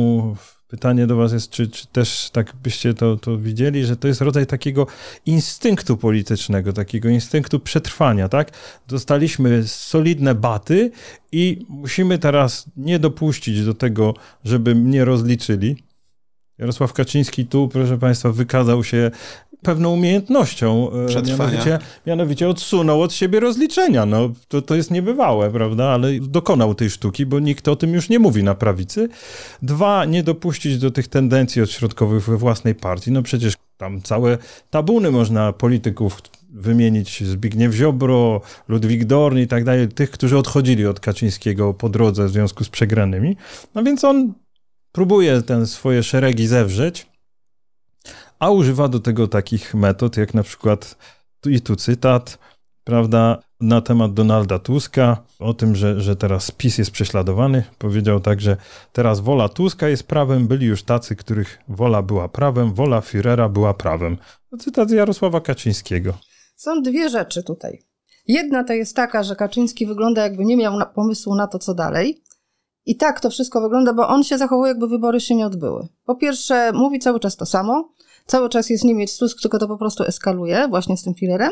pytanie 0.68 1.08
do 1.08 1.15
was 1.15 1.34
jest, 1.34 1.50
czy, 1.50 1.68
czy 1.68 1.88
też 1.88 2.30
tak 2.34 2.56
byście 2.63 2.94
to, 2.94 3.18
to 3.18 3.38
widzieli, 3.38 3.86
że 3.86 3.98
to 3.98 4.08
jest 4.08 4.22
rodzaj 4.22 4.48
takiego 4.48 4.88
instynktu 5.26 5.98
politycznego, 5.98 6.74
takiego 6.74 7.10
instynktu 7.10 7.60
przetrwania, 7.60 8.30
tak? 8.30 8.52
Dostaliśmy 8.88 9.68
solidne 9.68 10.36
baty 10.36 10.92
i 11.32 11.65
musimy 11.70 12.20
teraz 12.20 12.65
nie 12.78 13.00
dopuścić 13.00 13.65
do 13.65 13.74
tego, 13.74 14.13
żeby 14.44 14.76
mnie 14.76 15.06
rozliczyli. 15.06 15.84
Jarosław 16.58 16.94
Kaczyński 16.94 17.46
tu, 17.46 17.68
proszę 17.68 17.98
Państwa, 17.98 18.32
wykazał 18.32 18.84
się 18.84 19.12
pewną 19.62 19.93
umiejętnością. 19.93 20.89
E, 20.91 21.22
mianowicie, 21.22 21.80
mianowicie 22.08 22.50
odsunął 22.50 23.02
od 23.02 23.13
siebie 23.13 23.39
rozliczenia. 23.39 24.06
No, 24.06 24.30
to, 24.48 24.62
to 24.62 24.76
jest 24.76 24.91
niebywałe, 24.91 25.52
prawda? 25.52 25.86
Ale 25.86 26.19
dokonał 26.19 26.76
tej 26.76 26.89
sztuki, 26.89 27.26
bo 27.26 27.39
nikt 27.39 27.67
o 27.67 27.76
tym 27.76 27.93
już 27.93 28.10
nie 28.10 28.19
mówi 28.19 28.43
na 28.43 28.56
prawicy. 28.56 29.10
Dwa, 29.62 30.06
nie 30.06 30.24
dopuścić 30.24 30.78
do 30.78 30.91
tych 30.91 31.08
tendencji 31.08 31.62
odśrodkowych 31.62 32.26
we 32.26 32.38
własnej 32.38 32.76
partii. 32.76 33.12
No 33.12 33.22
przecież 33.22 33.54
tam 33.78 34.02
całe 34.02 34.38
tabuny 34.69 35.12
można 35.12 35.54
polityków 35.54 36.22
wymienić 36.50 37.24
Zbigniew 37.24 37.74
Ziobro, 37.74 38.41
Ludwik 38.67 39.06
Dorn 39.06 39.38
i 39.38 39.48
tak 39.48 39.63
dalej, 39.63 39.88
tych, 39.88 40.12
którzy 40.12 40.38
odchodzili 40.38 40.86
od 40.86 41.00
Kaczyńskiego 41.00 41.74
po 41.74 41.89
drodze 41.89 42.26
w 42.26 42.32
związku 42.32 42.63
z 42.63 42.69
przegranymi. 42.69 43.38
No 43.76 43.84
więc 43.84 44.04
on 44.04 44.34
próbuje 44.91 45.41
ten 45.41 45.67
swoje 45.67 46.04
szeregi 46.04 46.48
zewrzeć, 46.48 47.08
a 48.40 48.50
używa 48.50 48.88
do 48.88 49.00
tego 49.00 49.28
takich 49.28 49.76
metod, 49.76 50.18
jak 50.18 50.34
na 50.34 50.44
przykład, 50.44 50.98
i 51.46 51.62
tu 51.62 51.76
cytat, 51.76 52.40
prawda, 52.84 53.40
na 53.62 53.82
temat 53.82 54.14
Donalda 54.14 54.60
Tuska, 54.60 55.18
o 55.40 55.54
tym, 55.54 55.76
że, 55.76 56.02
że 56.02 56.16
teraz 56.16 56.52
PiS 56.52 56.78
jest 56.78 56.92
prześladowany. 56.92 57.64
Powiedział 57.78 58.20
tak, 58.20 58.42
że 58.42 58.58
teraz 58.94 59.20
wola 59.20 59.50
Tuska 59.50 59.88
jest 59.90 60.04
prawem, 60.04 60.48
byli 60.48 60.66
już 60.66 60.84
tacy, 60.84 61.16
których 61.16 61.60
wola 61.68 62.02
była 62.02 62.30
prawem, 62.30 62.74
wola 62.74 63.00
Führera 63.00 63.50
była 63.50 63.74
prawem. 63.74 64.18
Cytat 64.60 64.92
Jarosława 64.92 65.42
Kaczyńskiego. 65.42 66.14
Są 66.56 66.82
dwie 66.82 67.10
rzeczy 67.10 67.44
tutaj. 67.44 67.80
Jedna 68.28 68.64
to 68.64 68.74
jest 68.74 68.96
taka, 68.96 69.24
że 69.24 69.36
Kaczyński 69.36 69.86
wygląda 69.86 70.24
jakby 70.24 70.46
nie 70.46 70.58
miał 70.58 70.74
pomysłu 70.96 71.36
na 71.36 71.48
to, 71.48 71.60
co 71.60 71.74
dalej. 71.74 72.24
I 72.89 72.95
tak 72.95 73.19
to 73.19 73.30
wszystko 73.30 73.62
wygląda, 73.62 73.93
bo 73.93 74.08
on 74.08 74.23
się 74.23 74.38
zachowuje, 74.38 74.69
jakby 74.69 74.88
wybory 74.88 75.19
się 75.19 75.36
nie 75.36 75.45
odbyły. 75.45 75.88
Po 76.06 76.15
pierwsze, 76.15 76.71
mówi 76.73 76.99
cały 76.99 77.19
czas 77.19 77.36
to 77.36 77.45
samo. 77.45 77.89
Cały 78.25 78.49
czas 78.49 78.69
jest 78.69 78.84
Niemiec 78.84 79.17
Tusk, 79.17 79.41
tylko 79.41 79.60
to 79.60 79.67
po 79.67 79.78
prostu 79.78 80.04
eskaluje 80.04 80.67
właśnie 80.67 80.97
z 80.97 81.04
tym 81.04 81.13
filerem. 81.15 81.52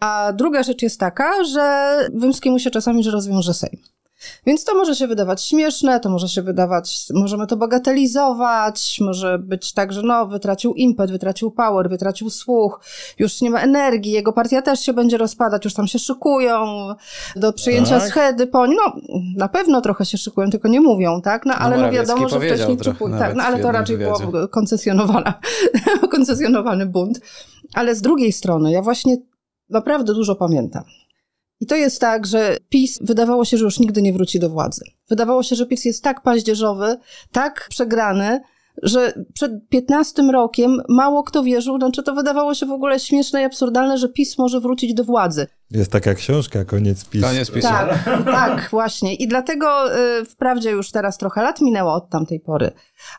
A 0.00 0.32
druga 0.32 0.62
rzecz 0.62 0.82
jest 0.82 1.00
taka, 1.00 1.44
że 1.44 1.96
Wymskiemu 2.14 2.58
się 2.58 2.70
czasami, 2.70 3.04
że 3.04 3.10
rozwiąże 3.10 3.54
Sejm. 3.54 3.80
Więc 4.46 4.64
to 4.64 4.74
może 4.74 4.94
się 4.94 5.06
wydawać 5.06 5.44
śmieszne, 5.44 6.00
to 6.00 6.10
może 6.10 6.28
się 6.28 6.42
wydawać, 6.42 7.06
możemy 7.14 7.46
to 7.46 7.56
bagatelizować, 7.56 8.98
może 9.00 9.38
być 9.38 9.72
tak, 9.72 9.92
że 9.92 10.02
no, 10.02 10.26
wytracił 10.26 10.74
impet, 10.74 11.10
wytracił 11.10 11.50
power, 11.50 11.88
wytracił 11.88 12.30
słuch, 12.30 12.80
już 13.18 13.40
nie 13.40 13.50
ma 13.50 13.60
energii, 13.60 14.12
jego 14.12 14.32
partia 14.32 14.62
też 14.62 14.80
się 14.80 14.92
będzie 14.92 15.18
rozpadać, 15.18 15.64
już 15.64 15.74
tam 15.74 15.86
się 15.86 15.98
szykują 15.98 16.66
do 17.36 17.52
przyjęcia 17.52 18.00
tak. 18.00 18.08
schedy 18.08 18.46
po 18.46 18.66
No, 18.66 18.82
na 19.36 19.48
pewno 19.48 19.80
trochę 19.80 20.04
się 20.04 20.18
szykują, 20.18 20.50
tylko 20.50 20.68
nie 20.68 20.80
mówią, 20.80 21.22
tak? 21.22 21.46
No, 21.46 21.54
ale 21.54 21.76
no, 21.76 21.82
no 21.82 21.92
wiadomo, 21.92 22.28
że 22.28 22.40
wcześniej 22.40 22.76
czypują. 22.76 23.18
Tak, 23.18 23.34
no 23.34 23.42
ale 23.42 23.58
to 23.58 23.72
raczej 23.72 23.98
było 23.98 24.48
koncesjonowana, 24.50 25.34
koncesjonowany 26.12 26.86
bunt. 26.86 27.20
Ale 27.74 27.94
z 27.94 28.02
drugiej 28.02 28.32
strony, 28.32 28.72
ja 28.72 28.82
właśnie 28.82 29.16
naprawdę 29.70 30.14
dużo 30.14 30.34
pamiętam. 30.34 30.84
I 31.64 31.66
to 31.66 31.76
jest 31.76 32.00
tak, 32.00 32.26
że 32.26 32.56
PiS 32.68 32.98
wydawało 33.02 33.44
się, 33.44 33.58
że 33.58 33.64
już 33.64 33.78
nigdy 33.78 34.02
nie 34.02 34.12
wróci 34.12 34.40
do 34.40 34.50
władzy. 34.50 34.84
Wydawało 35.08 35.42
się, 35.42 35.56
że 35.56 35.66
PiS 35.66 35.84
jest 35.84 36.02
tak 36.02 36.22
paździerzowy, 36.22 36.96
tak 37.32 37.66
przegrany, 37.70 38.40
że 38.82 39.12
przed 39.34 39.68
15 39.68 40.22
rokiem 40.32 40.82
mało 40.88 41.22
kto 41.22 41.42
wierzył, 41.42 41.78
znaczy 41.78 42.02
to 42.02 42.14
wydawało 42.14 42.54
się 42.54 42.66
w 42.66 42.70
ogóle 42.70 43.00
śmieszne 43.00 43.42
i 43.42 43.44
absurdalne, 43.44 43.98
że 43.98 44.08
PiS 44.08 44.38
może 44.38 44.60
wrócić 44.60 44.94
do 44.94 45.04
władzy. 45.04 45.46
Jest 45.70 45.92
taka 45.92 46.14
książka, 46.14 46.64
koniec 46.64 47.04
PiS. 47.04 47.22
Koniec 47.22 47.50
PiS. 47.50 47.64
Tak, 47.64 48.04
tak, 48.24 48.68
właśnie. 48.70 49.14
I 49.14 49.28
dlatego 49.28 49.96
y, 50.20 50.24
wprawdzie 50.24 50.70
już 50.70 50.90
teraz 50.90 51.18
trochę 51.18 51.42
lat 51.42 51.60
minęło 51.60 51.94
od 51.94 52.10
tamtej 52.10 52.40
pory, 52.40 52.70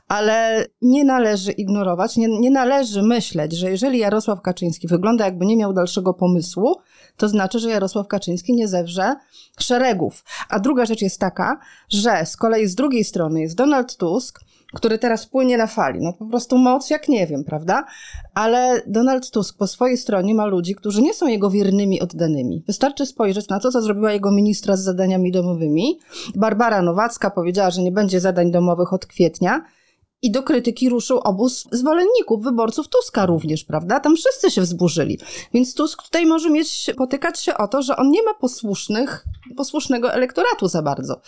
ale 0.08 0.66
nie 0.82 1.06
należy 1.06 1.52
ignorować, 1.52 2.18
nie, 2.18 2.40
nie 2.40 2.52
należy 2.52 3.04
myśleć, 3.04 3.54
że 3.54 3.70
jeżeli 3.70 4.00
Jarosław 4.00 4.42
Kaczyński 4.42 4.88
wygląda 4.88 5.26
jakby 5.26 5.46
nie 5.46 5.58
miał 5.58 5.74
dalszego 5.74 6.14
pomysłu, 6.14 6.76
to 7.18 7.30
znaczy, 7.30 7.60
że 7.60 7.70
Jarosław 7.70 8.08
Kaczyński 8.08 8.54
nie 8.54 8.68
zewrze 8.68 9.16
szeregów. 9.60 10.24
A 10.50 10.60
druga 10.60 10.86
rzecz 10.86 11.02
jest 11.02 11.20
taka, 11.20 11.60
że 11.90 12.26
z 12.26 12.38
kolei 12.38 12.68
z 12.68 12.76
drugiej 12.76 13.04
strony 13.04 13.42
jest 13.42 13.56
Donald 13.56 13.98
Tusk, 13.98 14.40
który 14.76 15.00
teraz 15.00 15.26
płynie 15.26 15.58
na 15.58 15.68
fali. 15.68 16.00
No 16.02 16.14
po 16.14 16.26
prostu 16.26 16.58
moc 16.58 16.90
jak 16.90 17.10
nie 17.10 17.28
wiem, 17.28 17.44
prawda? 17.44 17.86
Ale 18.34 18.82
Donald 18.88 19.32
Tusk 19.32 19.58
po 19.58 19.68
swojej 19.68 19.98
stronie 19.98 20.36
ma 20.36 20.46
ludzi, 20.46 20.76
którzy 20.76 21.02
nie 21.02 21.14
są 21.14 21.28
jego 21.28 21.50
wiernymi 21.50 22.02
oddanymi. 22.02 22.64
Wystarczy 22.68 23.06
spojrzeć 23.06 23.50
na 23.50 23.60
to, 23.60 23.72
co 23.72 23.82
zrobiła 23.82 24.12
jego 24.12 24.32
ministra 24.32 24.78
z 24.78 24.84
zadaniami 24.84 25.32
domowymi. 25.32 26.00
Barbara 26.36 26.82
Nowacka 26.82 27.30
powiedziała, 27.30 27.70
że 27.70 27.82
nie 27.82 27.92
będzie 27.92 28.20
zadań 28.20 28.52
domowych 28.52 28.94
od 28.94 29.06
kwietnia. 29.06 29.62
I 30.26 30.32
do 30.32 30.44
krytyki 30.44 30.90
ruszył 30.90 31.18
obóz 31.18 31.68
zwolenników, 31.72 32.44
wyborców 32.44 32.88
Tuska 32.88 33.26
również, 33.26 33.64
prawda? 33.64 34.00
Tam 34.00 34.16
wszyscy 34.16 34.52
się 34.52 34.62
wzburzyli. 34.62 35.20
Więc 35.54 35.76
Tusk 35.76 36.04
tutaj 36.04 36.26
może 36.26 36.50
mieć, 36.50 36.92
potykać 36.98 37.40
się 37.40 37.58
o 37.58 37.68
to, 37.68 37.82
że 37.82 37.98
on 37.98 38.10
nie 38.10 38.24
ma 38.24 38.34
posłusznych, 38.34 39.26
posłusznego 39.58 40.14
elektoratu 40.14 40.68
za 40.68 40.82
bardzo. 40.82 41.22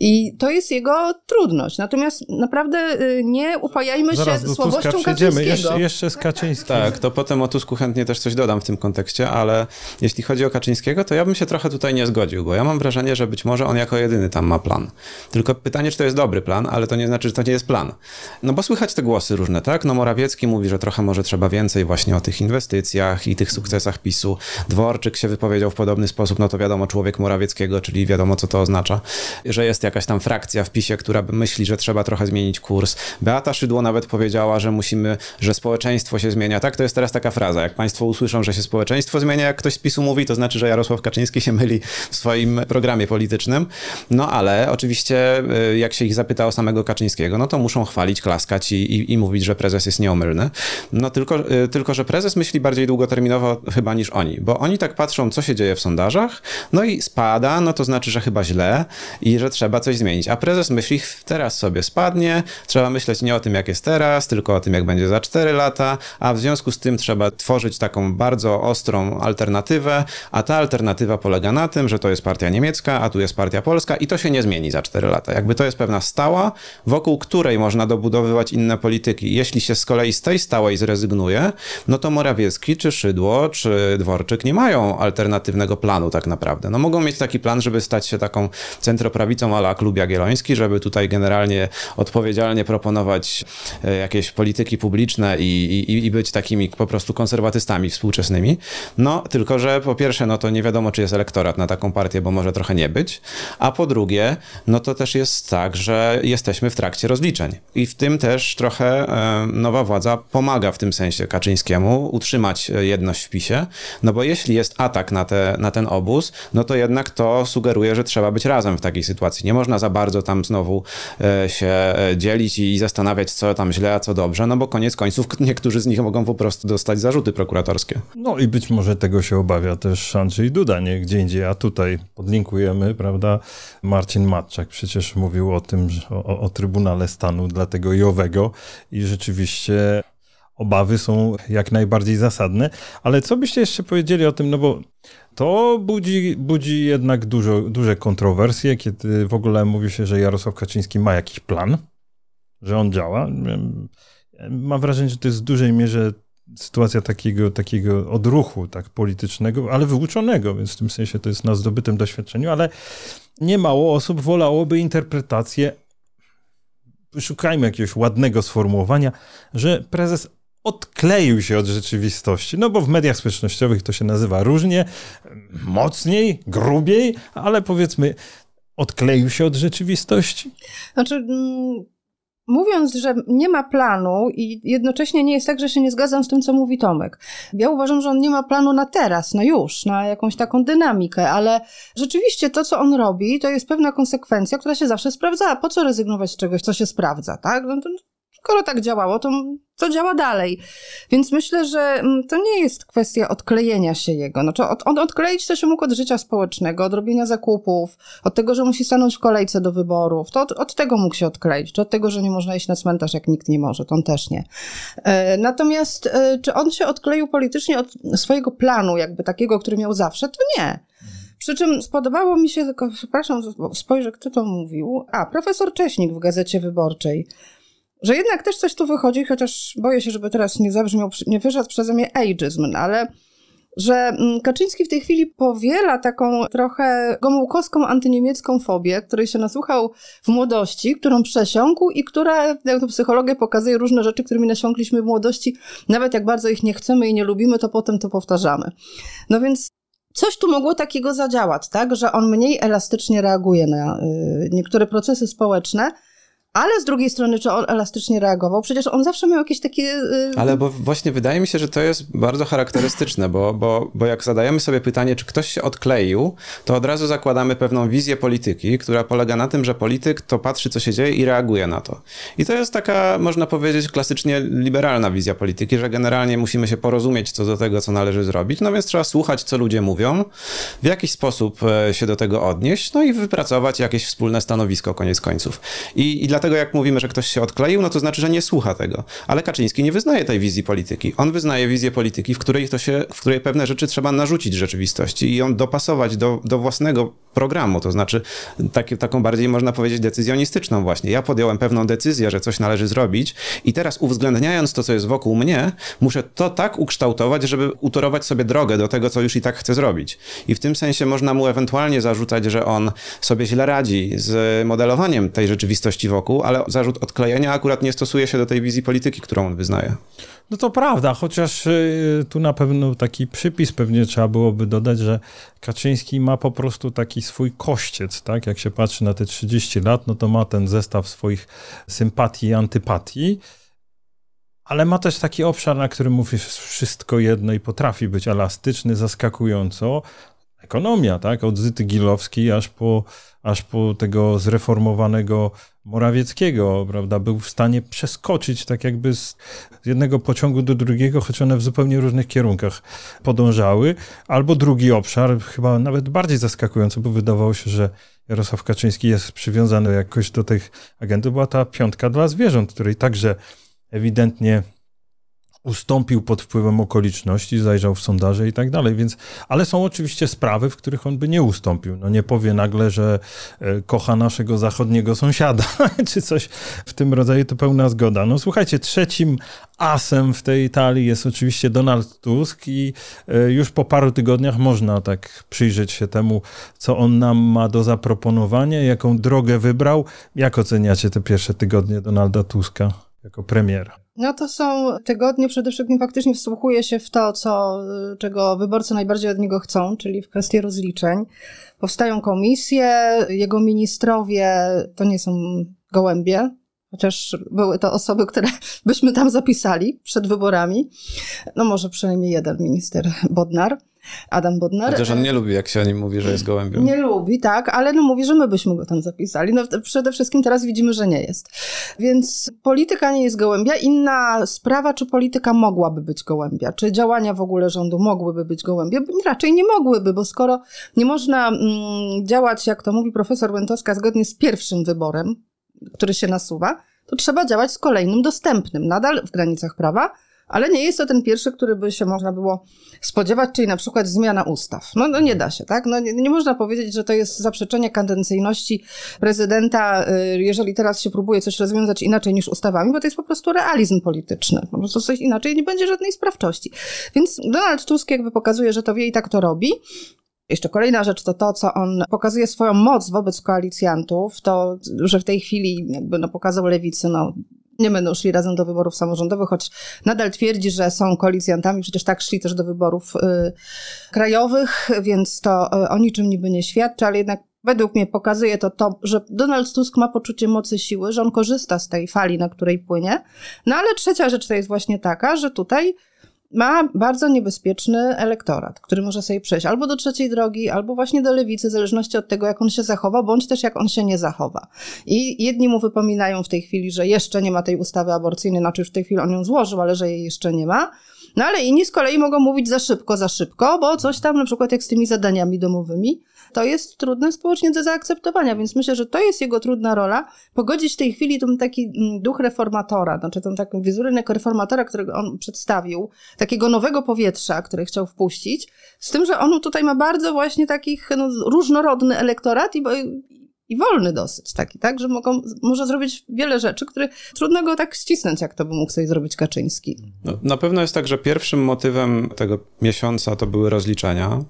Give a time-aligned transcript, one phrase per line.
[0.00, 1.78] I to jest jego trudność.
[1.78, 5.50] Natomiast naprawdę y, nie upajajmy Zaraz, się słabością Tuska Kaczyńskiego.
[5.50, 6.68] Jeszcze, jeszcze z Kaczyńskim.
[6.68, 9.66] Tak, to potem o Tusku chętnie też coś dodam w tym kontekście, ale
[10.00, 12.78] jeśli chodzi o Kaczyńskiego, to ja bym się trochę tutaj nie zgodził, bo ja mam
[12.78, 14.90] wrażenie, że być może on jako jedyny tam ma plan.
[15.30, 17.66] Tylko pytanie, czy to jest dobry plan, ale to nie znaczy, że to nie jest
[17.66, 17.92] plan.
[18.42, 19.84] No bo słychać te głosy różne, tak?
[19.84, 23.98] No Morawiecki mówi, że trochę może trzeba więcej właśnie o tych inwestycjach i tych sukcesach
[23.98, 24.38] PiSu.
[24.68, 28.60] Dworczyk się wypowiedział w podobny sposób, no to wiadomo, człowiek Morawieckiego, czyli wiadomo, co to
[28.60, 29.00] oznacza,
[29.44, 32.96] że jest jakaś tam frakcja w PiSie, która myśli, że trzeba trochę zmienić kurs.
[33.22, 36.76] Beata Szydło nawet powiedziała, że musimy, że społeczeństwo się zmienia, tak?
[36.76, 39.78] To jest teraz taka fraza, jak państwo usłyszą, że się społeczeństwo zmienia, jak ktoś z
[39.78, 43.66] PiSu mówi, to znaczy, że Jarosław Kaczyński się myli w swoim programie politycznym.
[44.10, 48.20] No ale oczywiście, y, jak się ich zapyta o samego Kaczyńskiego, no to muszą chwalić
[48.28, 50.50] klaskać i, i, i mówić, że prezes jest nieomylny.
[50.92, 54.94] No tylko, y, tylko, że prezes myśli bardziej długoterminowo chyba niż oni, bo oni tak
[54.94, 58.84] patrzą, co się dzieje w sondażach, no i spada, no to znaczy, że chyba źle
[59.20, 60.28] i że trzeba coś zmienić.
[60.28, 64.54] A prezes myśli, teraz sobie spadnie, trzeba myśleć nie o tym, jak jest teraz, tylko
[64.54, 68.14] o tym, jak będzie za 4 lata, a w związku z tym trzeba tworzyć taką
[68.14, 73.10] bardzo ostrą alternatywę, a ta alternatywa polega na tym, że to jest partia niemiecka, a
[73.10, 75.32] tu jest partia polska i to się nie zmieni za 4 lata.
[75.32, 76.52] Jakby to jest pewna stała,
[76.86, 79.34] wokół której można dobudować obudowywać inne polityki.
[79.34, 81.52] Jeśli się z kolei z tej stałej zrezygnuje,
[81.88, 86.70] no to Morawiecki, czy Szydło, czy Dworczyk nie mają alternatywnego planu tak naprawdę.
[86.70, 88.48] No mogą mieć taki plan, żeby stać się taką
[88.80, 93.44] centroprawicą ala Klub Jagielloński, żeby tutaj generalnie odpowiedzialnie proponować
[93.84, 98.58] e, jakieś polityki publiczne i, i, i być takimi po prostu konserwatystami współczesnymi.
[98.98, 102.20] No tylko, że po pierwsze, no to nie wiadomo, czy jest elektorat na taką partię,
[102.20, 103.20] bo może trochę nie być,
[103.58, 107.94] a po drugie, no to też jest tak, że jesteśmy w trakcie rozliczeń i w
[107.98, 113.66] tym też trochę e, nowa władza pomaga w tym sensie Kaczyńskiemu utrzymać jedność w PiSie,
[114.02, 117.94] no bo jeśli jest atak na, te, na ten obóz, no to jednak to sugeruje,
[117.94, 119.46] że trzeba być razem w takiej sytuacji.
[119.46, 120.82] Nie można za bardzo tam znowu
[121.20, 124.96] e, się e, dzielić i zastanawiać, co tam źle, a co dobrze, no bo koniec
[124.96, 128.00] końców niektórzy z nich mogą po prostu dostać zarzuty prokuratorskie.
[128.16, 131.98] No i być może tego się obawia też Andrzej Duda, nie gdzie indziej, a tutaj
[132.14, 133.38] podlinkujemy, prawda,
[133.82, 138.50] Marcin Matczak przecież mówił o tym, o, o Trybunale Stanu dla tego Jowego
[138.92, 140.02] i rzeczywiście
[140.56, 142.70] obawy są jak najbardziej zasadne.
[143.02, 144.80] Ale co byście jeszcze powiedzieli o tym, no bo
[145.34, 150.98] to budzi, budzi jednak dużo, duże kontrowersje, kiedy w ogóle mówi się, że Jarosław Kaczyński
[150.98, 151.78] ma jakiś plan,
[152.62, 153.28] że on działa.
[154.50, 156.12] Mam wrażenie, że to jest w dużej mierze
[156.56, 161.54] sytuacja takiego, takiego odruchu tak politycznego, ale wyuczonego, więc w tym sensie to jest na
[161.54, 162.68] zdobytym doświadczeniu, ale
[163.40, 165.72] niemało osób wolałoby interpretację,
[167.20, 169.12] szukajmy jakiegoś ładnego sformułowania,
[169.54, 170.28] że prezes
[170.64, 172.58] odkleił się od rzeczywistości.
[172.58, 174.84] No bo w mediach społecznościowych to się nazywa różnie,
[175.50, 178.14] mocniej, grubiej, ale powiedzmy,
[178.76, 180.50] odkleił się od rzeczywistości.
[180.94, 181.14] Znaczy.
[181.14, 181.84] Mm,
[182.48, 186.28] mówiąc, że nie ma planu i jednocześnie nie jest tak, że się nie zgadzam z
[186.28, 187.18] tym, co mówi Tomek.
[187.52, 191.30] Ja uważam, że on nie ma planu na teraz, na już, na jakąś taką dynamikę,
[191.30, 191.60] ale
[191.96, 195.56] rzeczywiście to, co on robi, to jest pewna konsekwencja, która się zawsze sprawdza.
[195.56, 197.64] Po co rezygnować z czegoś, co się sprawdza, tak?
[197.66, 197.88] No to
[198.42, 199.30] skoro tak działało, to
[199.78, 200.58] co działa dalej.
[201.10, 204.42] Więc myślę, że mm, to nie jest kwestia odklejenia się jego.
[204.42, 208.54] Znaczy, od, od, odkleić to się mógł od życia społecznego, od robienia zakupów, od tego,
[208.54, 210.30] że musi stanąć w kolejce do wyborów.
[210.30, 211.72] To od, od tego mógł się odkleić.
[211.72, 213.84] Czy od tego, że nie można iść na cmentarz, jak nikt nie może.
[213.84, 214.44] To on też nie.
[215.04, 219.92] E, natomiast, e, czy on się odkleił politycznie od swojego planu, jakby takiego, który miał
[219.92, 220.28] zawsze?
[220.28, 220.78] To nie.
[221.38, 223.42] Przy czym spodobało mi się, tylko przepraszam,
[223.74, 225.06] spojrzę, kto to mówił.
[225.12, 227.26] A, profesor Cześnik w Gazecie Wyborczej
[228.02, 231.68] że jednak też coś tu wychodzi, chociaż boję się, żeby teraz nie zabrzmiał, nie wyszedł
[231.68, 233.08] przeze mnie ageism, no ale
[233.78, 239.92] że mm, Kaczyński w tej chwili powiela taką trochę gomułkowską antyniemiecką fobię, której się nasłuchał
[240.22, 245.04] w młodości, którą przesiąkł i która, jak to psychologia pokazuje, różne rzeczy, którymi nasiąkliśmy w
[245.04, 245.56] młodości,
[245.88, 248.70] nawet jak bardzo ich nie chcemy i nie lubimy, to potem to powtarzamy.
[249.30, 249.68] No więc
[250.14, 255.26] coś tu mogło takiego zadziałać, tak, że on mniej elastycznie reaguje na y, niektóre procesy
[255.26, 255.92] społeczne,
[256.58, 258.62] ale z drugiej strony, czy on elastycznie reagował?
[258.62, 259.82] Przecież on zawsze miał jakieś takie.
[259.82, 260.32] Yy...
[260.36, 264.24] Ale bo właśnie wydaje mi się, że to jest bardzo charakterystyczne, bo, bo, bo jak
[264.24, 269.04] zadajemy sobie pytanie, czy ktoś się odkleił, to od razu zakładamy pewną wizję polityki, która
[269.04, 272.00] polega na tym, że polityk to patrzy, co się dzieje i reaguje na to.
[272.38, 277.32] I to jest taka, można powiedzieć, klasycznie liberalna wizja polityki, że generalnie musimy się porozumieć
[277.32, 280.24] co do tego, co należy zrobić, no więc trzeba słuchać, co ludzie mówią,
[280.82, 285.20] w jakiś sposób e, się do tego odnieść, no i wypracować jakieś wspólne stanowisko, koniec
[285.20, 285.60] końców.
[285.96, 288.42] I, i dlatego dlatego jak mówimy, że ktoś się odkleił, no to znaczy, że nie
[288.42, 289.04] słucha tego.
[289.26, 291.14] Ale Kaczyński nie wyznaje tej wizji polityki.
[291.16, 295.30] On wyznaje wizję polityki, w której, to się, w której pewne rzeczy trzeba narzucić rzeczywistości
[295.30, 298.22] i ją dopasować do, do własnego programu, to znaczy
[298.98, 301.10] taką bardziej można powiedzieć decyzjonistyczną właśnie.
[301.10, 303.34] Ja podjąłem pewną decyzję, że coś należy zrobić
[303.64, 308.44] i teraz uwzględniając to, co jest wokół mnie, muszę to tak ukształtować, żeby utorować sobie
[308.44, 310.18] drogę do tego, co już i tak chcę zrobić.
[310.48, 315.30] I w tym sensie można mu ewentualnie zarzucać, że on sobie źle radzi z modelowaniem
[315.30, 319.46] tej rzeczywistości wokół, ale zarzut odklejenia akurat nie stosuje się do tej wizji polityki, którą
[319.46, 319.94] on wyznaje.
[320.50, 325.20] No to prawda, chociaż y, tu na pewno taki przypis pewnie trzeba byłoby dodać, że
[325.60, 328.46] Kaczyński ma po prostu taki swój kościec, tak?
[328.46, 331.48] Jak się patrzy na te 30 lat, no to ma ten zestaw swoich
[331.88, 333.40] sympatii i antypatii,
[334.64, 340.02] ale ma też taki obszar, na którym mówi wszystko jedno i potrafi być elastyczny zaskakująco.
[340.62, 341.44] Ekonomia, tak?
[341.44, 343.04] Od Zyty Gilowskiej aż po,
[343.42, 345.50] aż po tego zreformowanego
[345.88, 349.36] Morawieckiego, prawda, był w stanie przeskoczyć tak jakby z
[349.86, 352.82] jednego pociągu do drugiego, choć one w zupełnie różnych kierunkach
[353.22, 353.94] podążały.
[354.26, 357.90] Albo drugi obszar, chyba nawet bardziej zaskakujący, bo wydawało się, że
[358.28, 360.70] Jarosław Kaczyński jest przywiązany jakoś do tych
[361.00, 363.34] agentów, była ta piątka dla zwierząt, której także
[363.90, 364.62] ewidentnie
[365.62, 369.16] ustąpił pod wpływem okoliczności, zajrzał w sondaże i tak dalej, więc,
[369.48, 371.96] ale są oczywiście sprawy, w których on by nie ustąpił.
[371.96, 373.18] No nie powie nagle, że
[373.60, 375.64] e, kocha naszego zachodniego sąsiada,
[376.10, 376.48] czy coś
[376.86, 378.26] w tym rodzaju, to pełna zgoda.
[378.26, 379.38] No słuchajcie, trzecim
[379.78, 382.92] asem w tej talii jest oczywiście Donald Tusk i
[383.28, 386.42] e, już po paru tygodniach można tak przyjrzeć się temu,
[386.78, 390.04] co on nam ma do zaproponowania, jaką drogę wybrał.
[390.36, 392.92] Jak oceniacie te pierwsze tygodnie Donalda Tuska
[393.24, 394.07] jako premiera?
[394.18, 397.80] No to są tygodnie, przede wszystkim faktycznie wsłuchuje się w to, co,
[398.18, 401.24] czego wyborcy najbardziej od niego chcą, czyli w kwestii rozliczeń.
[401.78, 404.56] Powstają komisje, jego ministrowie
[404.94, 405.32] to nie są
[405.92, 406.50] gołębie,
[406.90, 408.48] chociaż były to osoby, które
[408.86, 410.90] byśmy tam zapisali przed wyborami.
[411.56, 413.78] No może przynajmniej jeden minister Bodnar.
[414.30, 414.92] Adam Bodnar.
[414.92, 416.84] Chociaż on nie lubi, jak się o nim mówi, że jest gołębiem.
[416.84, 419.54] Nie lubi, tak, ale no mówi, że my byśmy go tam zapisali.
[419.54, 421.48] No przede wszystkim teraz widzimy, że nie jest.
[421.98, 423.76] Więc polityka nie jest gołębia.
[423.76, 429.00] Inna sprawa, czy polityka mogłaby być gołębia, czy działania w ogóle rządu mogłyby być gołębie?
[429.26, 430.60] Raczej nie mogłyby, bo skoro
[430.96, 435.34] nie można mm, działać, jak to mówi profesor Łętowska, zgodnie z pierwszym wyborem,
[435.94, 440.10] który się nasuwa, to trzeba działać z kolejnym dostępnym, nadal w granicach prawa,
[440.48, 442.64] ale nie jest to ten pierwszy, który by się można było
[443.00, 444.90] spodziewać, czyli na przykład zmiana ustaw.
[444.96, 445.86] No, no nie da się, tak?
[445.86, 448.84] No nie, nie, można powiedzieć, że to jest zaprzeczenie kadencyjności
[449.20, 453.22] prezydenta, y, jeżeli teraz się próbuje coś rozwiązać inaczej niż ustawami, bo to jest po
[453.22, 454.60] prostu realizm polityczny.
[454.70, 456.70] Po prostu coś inaczej nie będzie żadnej sprawczości.
[457.14, 459.72] Więc Donald Tusk jakby pokazuje, że to wie i tak to robi.
[460.48, 465.24] Jeszcze kolejna rzecz to to, co on pokazuje swoją moc wobec koalicjantów, to, że w
[465.24, 467.32] tej chwili jakby no, pokazał lewicy, no
[467.78, 469.70] nie będą szli razem do wyborów samorządowych, choć
[470.06, 473.52] nadal twierdzi, że są koalicjantami, przecież tak szli też do wyborów y,
[474.12, 478.70] krajowych, więc to y, o niczym niby nie świadczy, ale jednak według mnie pokazuje to
[478.70, 482.48] to, że Donald Tusk ma poczucie mocy siły, że on korzysta z tej fali, na
[482.48, 483.24] której płynie.
[483.66, 485.94] No ale trzecia rzecz to jest właśnie taka, że tutaj
[486.50, 491.32] ma bardzo niebezpieczny elektorat, który może sobie przejść albo do trzeciej drogi, albo właśnie do
[491.32, 494.18] lewicy, w zależności od tego, jak on się zachowa, bądź też jak on się nie
[494.18, 494.66] zachowa.
[495.06, 498.80] I jedni mu wypominają w tej chwili, że jeszcze nie ma tej ustawy aborcyjnej, znaczy
[498.80, 500.90] już w tej chwili on ją złożył, ale że jej jeszcze nie ma.
[501.38, 504.44] No ale inni z kolei mogą mówić za szybko, za szybko, bo coś tam na
[504.44, 506.22] przykład jak z tymi zadaniami domowymi,
[506.52, 510.94] to jest trudne społecznie do zaakceptowania, więc myślę, że to jest jego trudna rola, pogodzić
[510.94, 515.38] w tej chwili ten taki mm, duch reformatora, znaczy ten taki wizerunek reformatora, którego on
[515.38, 520.66] przedstawił, takiego nowego powietrza, które chciał wpuścić, z tym, że on tutaj ma bardzo właśnie
[520.66, 522.82] takich no, różnorodny elektorat i,
[523.68, 527.94] i wolny dosyć taki, tak, że mogą, może zrobić wiele rzeczy, które trudno go tak
[527.94, 529.96] ścisnąć, jak to by mógł sobie zrobić Kaczyński.
[530.24, 534.44] No, na pewno jest tak, że pierwszym motywem tego miesiąca to były rozliczenia.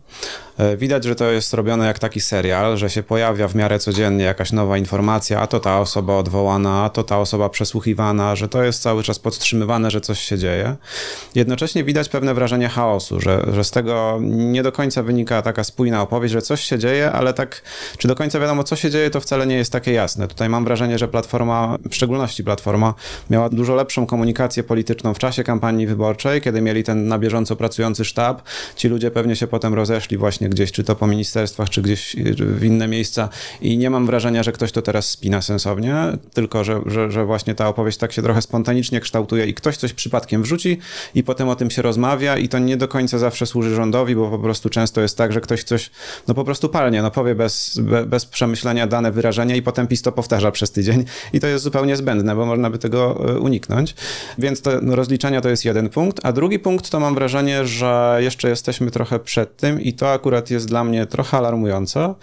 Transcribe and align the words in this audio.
E, 0.59 0.77
widać, 0.77 1.05
że 1.05 1.15
to 1.15 1.31
jest 1.31 1.55
robione 1.55 1.87
jak 1.87 1.99
taki 1.99 2.21
serial, 2.21 2.77
że 2.77 2.91
się 2.91 3.03
pojawia 3.03 3.49
w 3.49 3.55
miarę 3.55 3.79
codziennie 3.79 4.25
jakaś 4.25 4.53
nowa 4.53 4.79
informacja, 4.79 5.41
a 5.41 5.47
to 5.47 5.61
ta 5.61 5.81
osoba 5.81 6.17
odwołana, 6.17 6.85
a 6.85 6.89
to 6.89 7.05
ta 7.05 7.19
osoba 7.19 7.49
przesłuchiwana, 7.49 8.37
że 8.37 8.49
to 8.49 8.63
jest 8.63 8.83
cały 8.83 9.03
czas 9.03 9.19
podtrzymywane, 9.19 9.91
że 9.91 10.01
coś 10.01 10.21
się 10.21 10.39
dzieje. 10.39 10.77
Jednocześnie 11.35 11.85
widać 11.85 12.09
pewne 12.09 12.35
wrażenie 12.35 12.69
chaosu, 12.69 13.21
że, 13.21 13.47
że 13.53 13.65
z 13.65 13.71
tego 13.71 14.19
nie 14.23 14.63
do 14.63 14.73
końca 14.73 15.03
wynika 15.03 15.43
taka 15.43 15.65
spójna 15.65 16.03
opowieść, 16.03 16.33
że 16.33 16.43
coś 16.43 16.61
się 16.65 16.79
dzieje, 16.79 17.13
ale 17.13 17.35
tak, 17.35 17.63
czy 17.99 18.09
do 18.09 18.15
końca 18.15 18.41
wiadomo, 18.41 18.65
co 18.65 18.77
się 18.77 18.91
dzieje, 18.91 19.11
to 19.11 19.21
wcale 19.21 19.47
nie 19.47 19.57
jest 19.57 19.73
takie 19.73 19.93
jasne. 19.93 20.29
Tutaj 20.29 20.49
mam 20.49 20.65
wrażenie, 20.65 20.99
że 20.99 21.09
Platforma, 21.09 21.77
w 21.91 21.95
szczególności 21.95 22.45
Platforma, 22.45 22.95
miała 23.31 23.49
dużo 23.49 23.75
lepszą 23.75 24.07
komunikację 24.07 24.63
polityczną 24.63 25.15
w 25.15 25.19
czasie 25.19 25.45
kampanii 25.45 25.87
wyborczej, 25.87 26.41
kiedy 26.41 26.61
mieli 26.61 26.85
ten 26.85 27.09
na 27.09 27.19
bieżąco 27.19 27.57
pracujący 27.57 28.05
sztab. 28.05 28.43
Ci 28.77 28.89
ludzie 28.89 29.11
pewnie 29.11 29.37
się 29.37 29.47
potem 29.47 29.75
rozeszli 29.75 30.17
właśnie 30.17 30.48
gdzieś, 30.49 30.73
czy 30.73 30.85
to 30.85 30.97
po 30.97 31.07
ministerstwach, 31.07 31.71
czy 31.71 31.83
gdzieś 31.83 32.17
w 32.39 32.65
inne 32.65 32.89
miejsca. 32.89 33.29
I 33.61 33.79
nie 33.79 33.91
mam 33.91 34.07
wrażenia, 34.07 34.43
że 34.43 34.53
ktoś 34.53 34.73
to 34.73 34.83
teraz 34.83 35.11
spina 35.11 35.43
sensownie, 35.43 35.95
tylko 36.35 36.65
że, 36.65 36.81
że, 36.87 37.11
że 37.11 37.25
właśnie 37.25 37.55
ta 37.55 37.69
opowieść 37.69 37.99
tak 37.99 38.13
się 38.13 38.23
trochę 38.23 38.43
spontanicznie 38.43 39.01
kształtuje 39.01 39.47
i 39.47 39.55
ktoś 39.55 39.77
coś 39.77 39.93
przypadkiem 39.93 40.43
wrzuci 40.43 40.79
i 41.15 41.23
potem 41.23 41.49
o 41.49 41.57
tym 41.57 41.71
się 41.71 41.83
rozmawia 41.83 42.37
i 42.37 42.49
to 42.49 42.59
nie 42.59 42.77
do 42.77 42.89
końca 42.89 43.19
zawsze 43.19 43.47
służy 43.47 43.75
rządowi, 43.75 44.17
bo 44.17 44.31
po 44.31 44.39
prostu 44.39 44.71
często 44.71 45.01
jest 45.01 45.17
tak, 45.17 45.33
że 45.33 45.41
ktoś 45.41 45.65
coś 45.65 45.91
no 46.29 46.35
po 46.35 46.45
prostu 46.45 46.69
palnie, 46.69 47.03
no 47.03 47.11
powie 47.11 47.35
bez, 47.35 47.81
bez 48.07 48.27
przemyślenia 48.27 48.87
dane 48.87 49.13
wyrażenia 49.13 49.57
i 49.57 49.63
potem 49.63 49.87
PiS 49.87 50.03
to 50.03 50.13
powtarza 50.13 50.51
przez 50.51 50.71
tydzień. 50.71 51.05
I 51.33 51.41
to 51.41 51.47
jest 51.47 51.65
zupełnie 51.65 51.97
zbędne, 51.97 52.37
bo 52.37 52.47
można 52.47 52.71
by 52.71 52.79
tego 52.79 53.25
e, 53.29 53.39
uniknąć. 53.39 53.95
Więc 54.39 54.63
to 54.63 54.71
no, 54.83 54.97
rozliczenia 54.97 55.41
to 55.41 55.49
jest 55.49 55.65
jeden 55.65 55.89
punkt, 55.89 56.21
a 56.23 56.33
drugi 56.33 56.59
punkt 56.59 56.91
to 56.91 57.01
mam 57.01 57.15
wrażenie, 57.15 57.67
że 57.67 58.19
jeszcze 58.21 58.49
jesteśmy 58.49 58.91
trochę 58.91 59.19
przed 59.19 59.57
tym 59.57 59.81
i 59.81 59.93
to 59.93 60.13
akurat 60.13 60.38
jest 60.51 60.69
dla 60.69 60.85
mnie 60.85 61.07
trochę 61.07 61.37
alarmujące, 61.37 62.15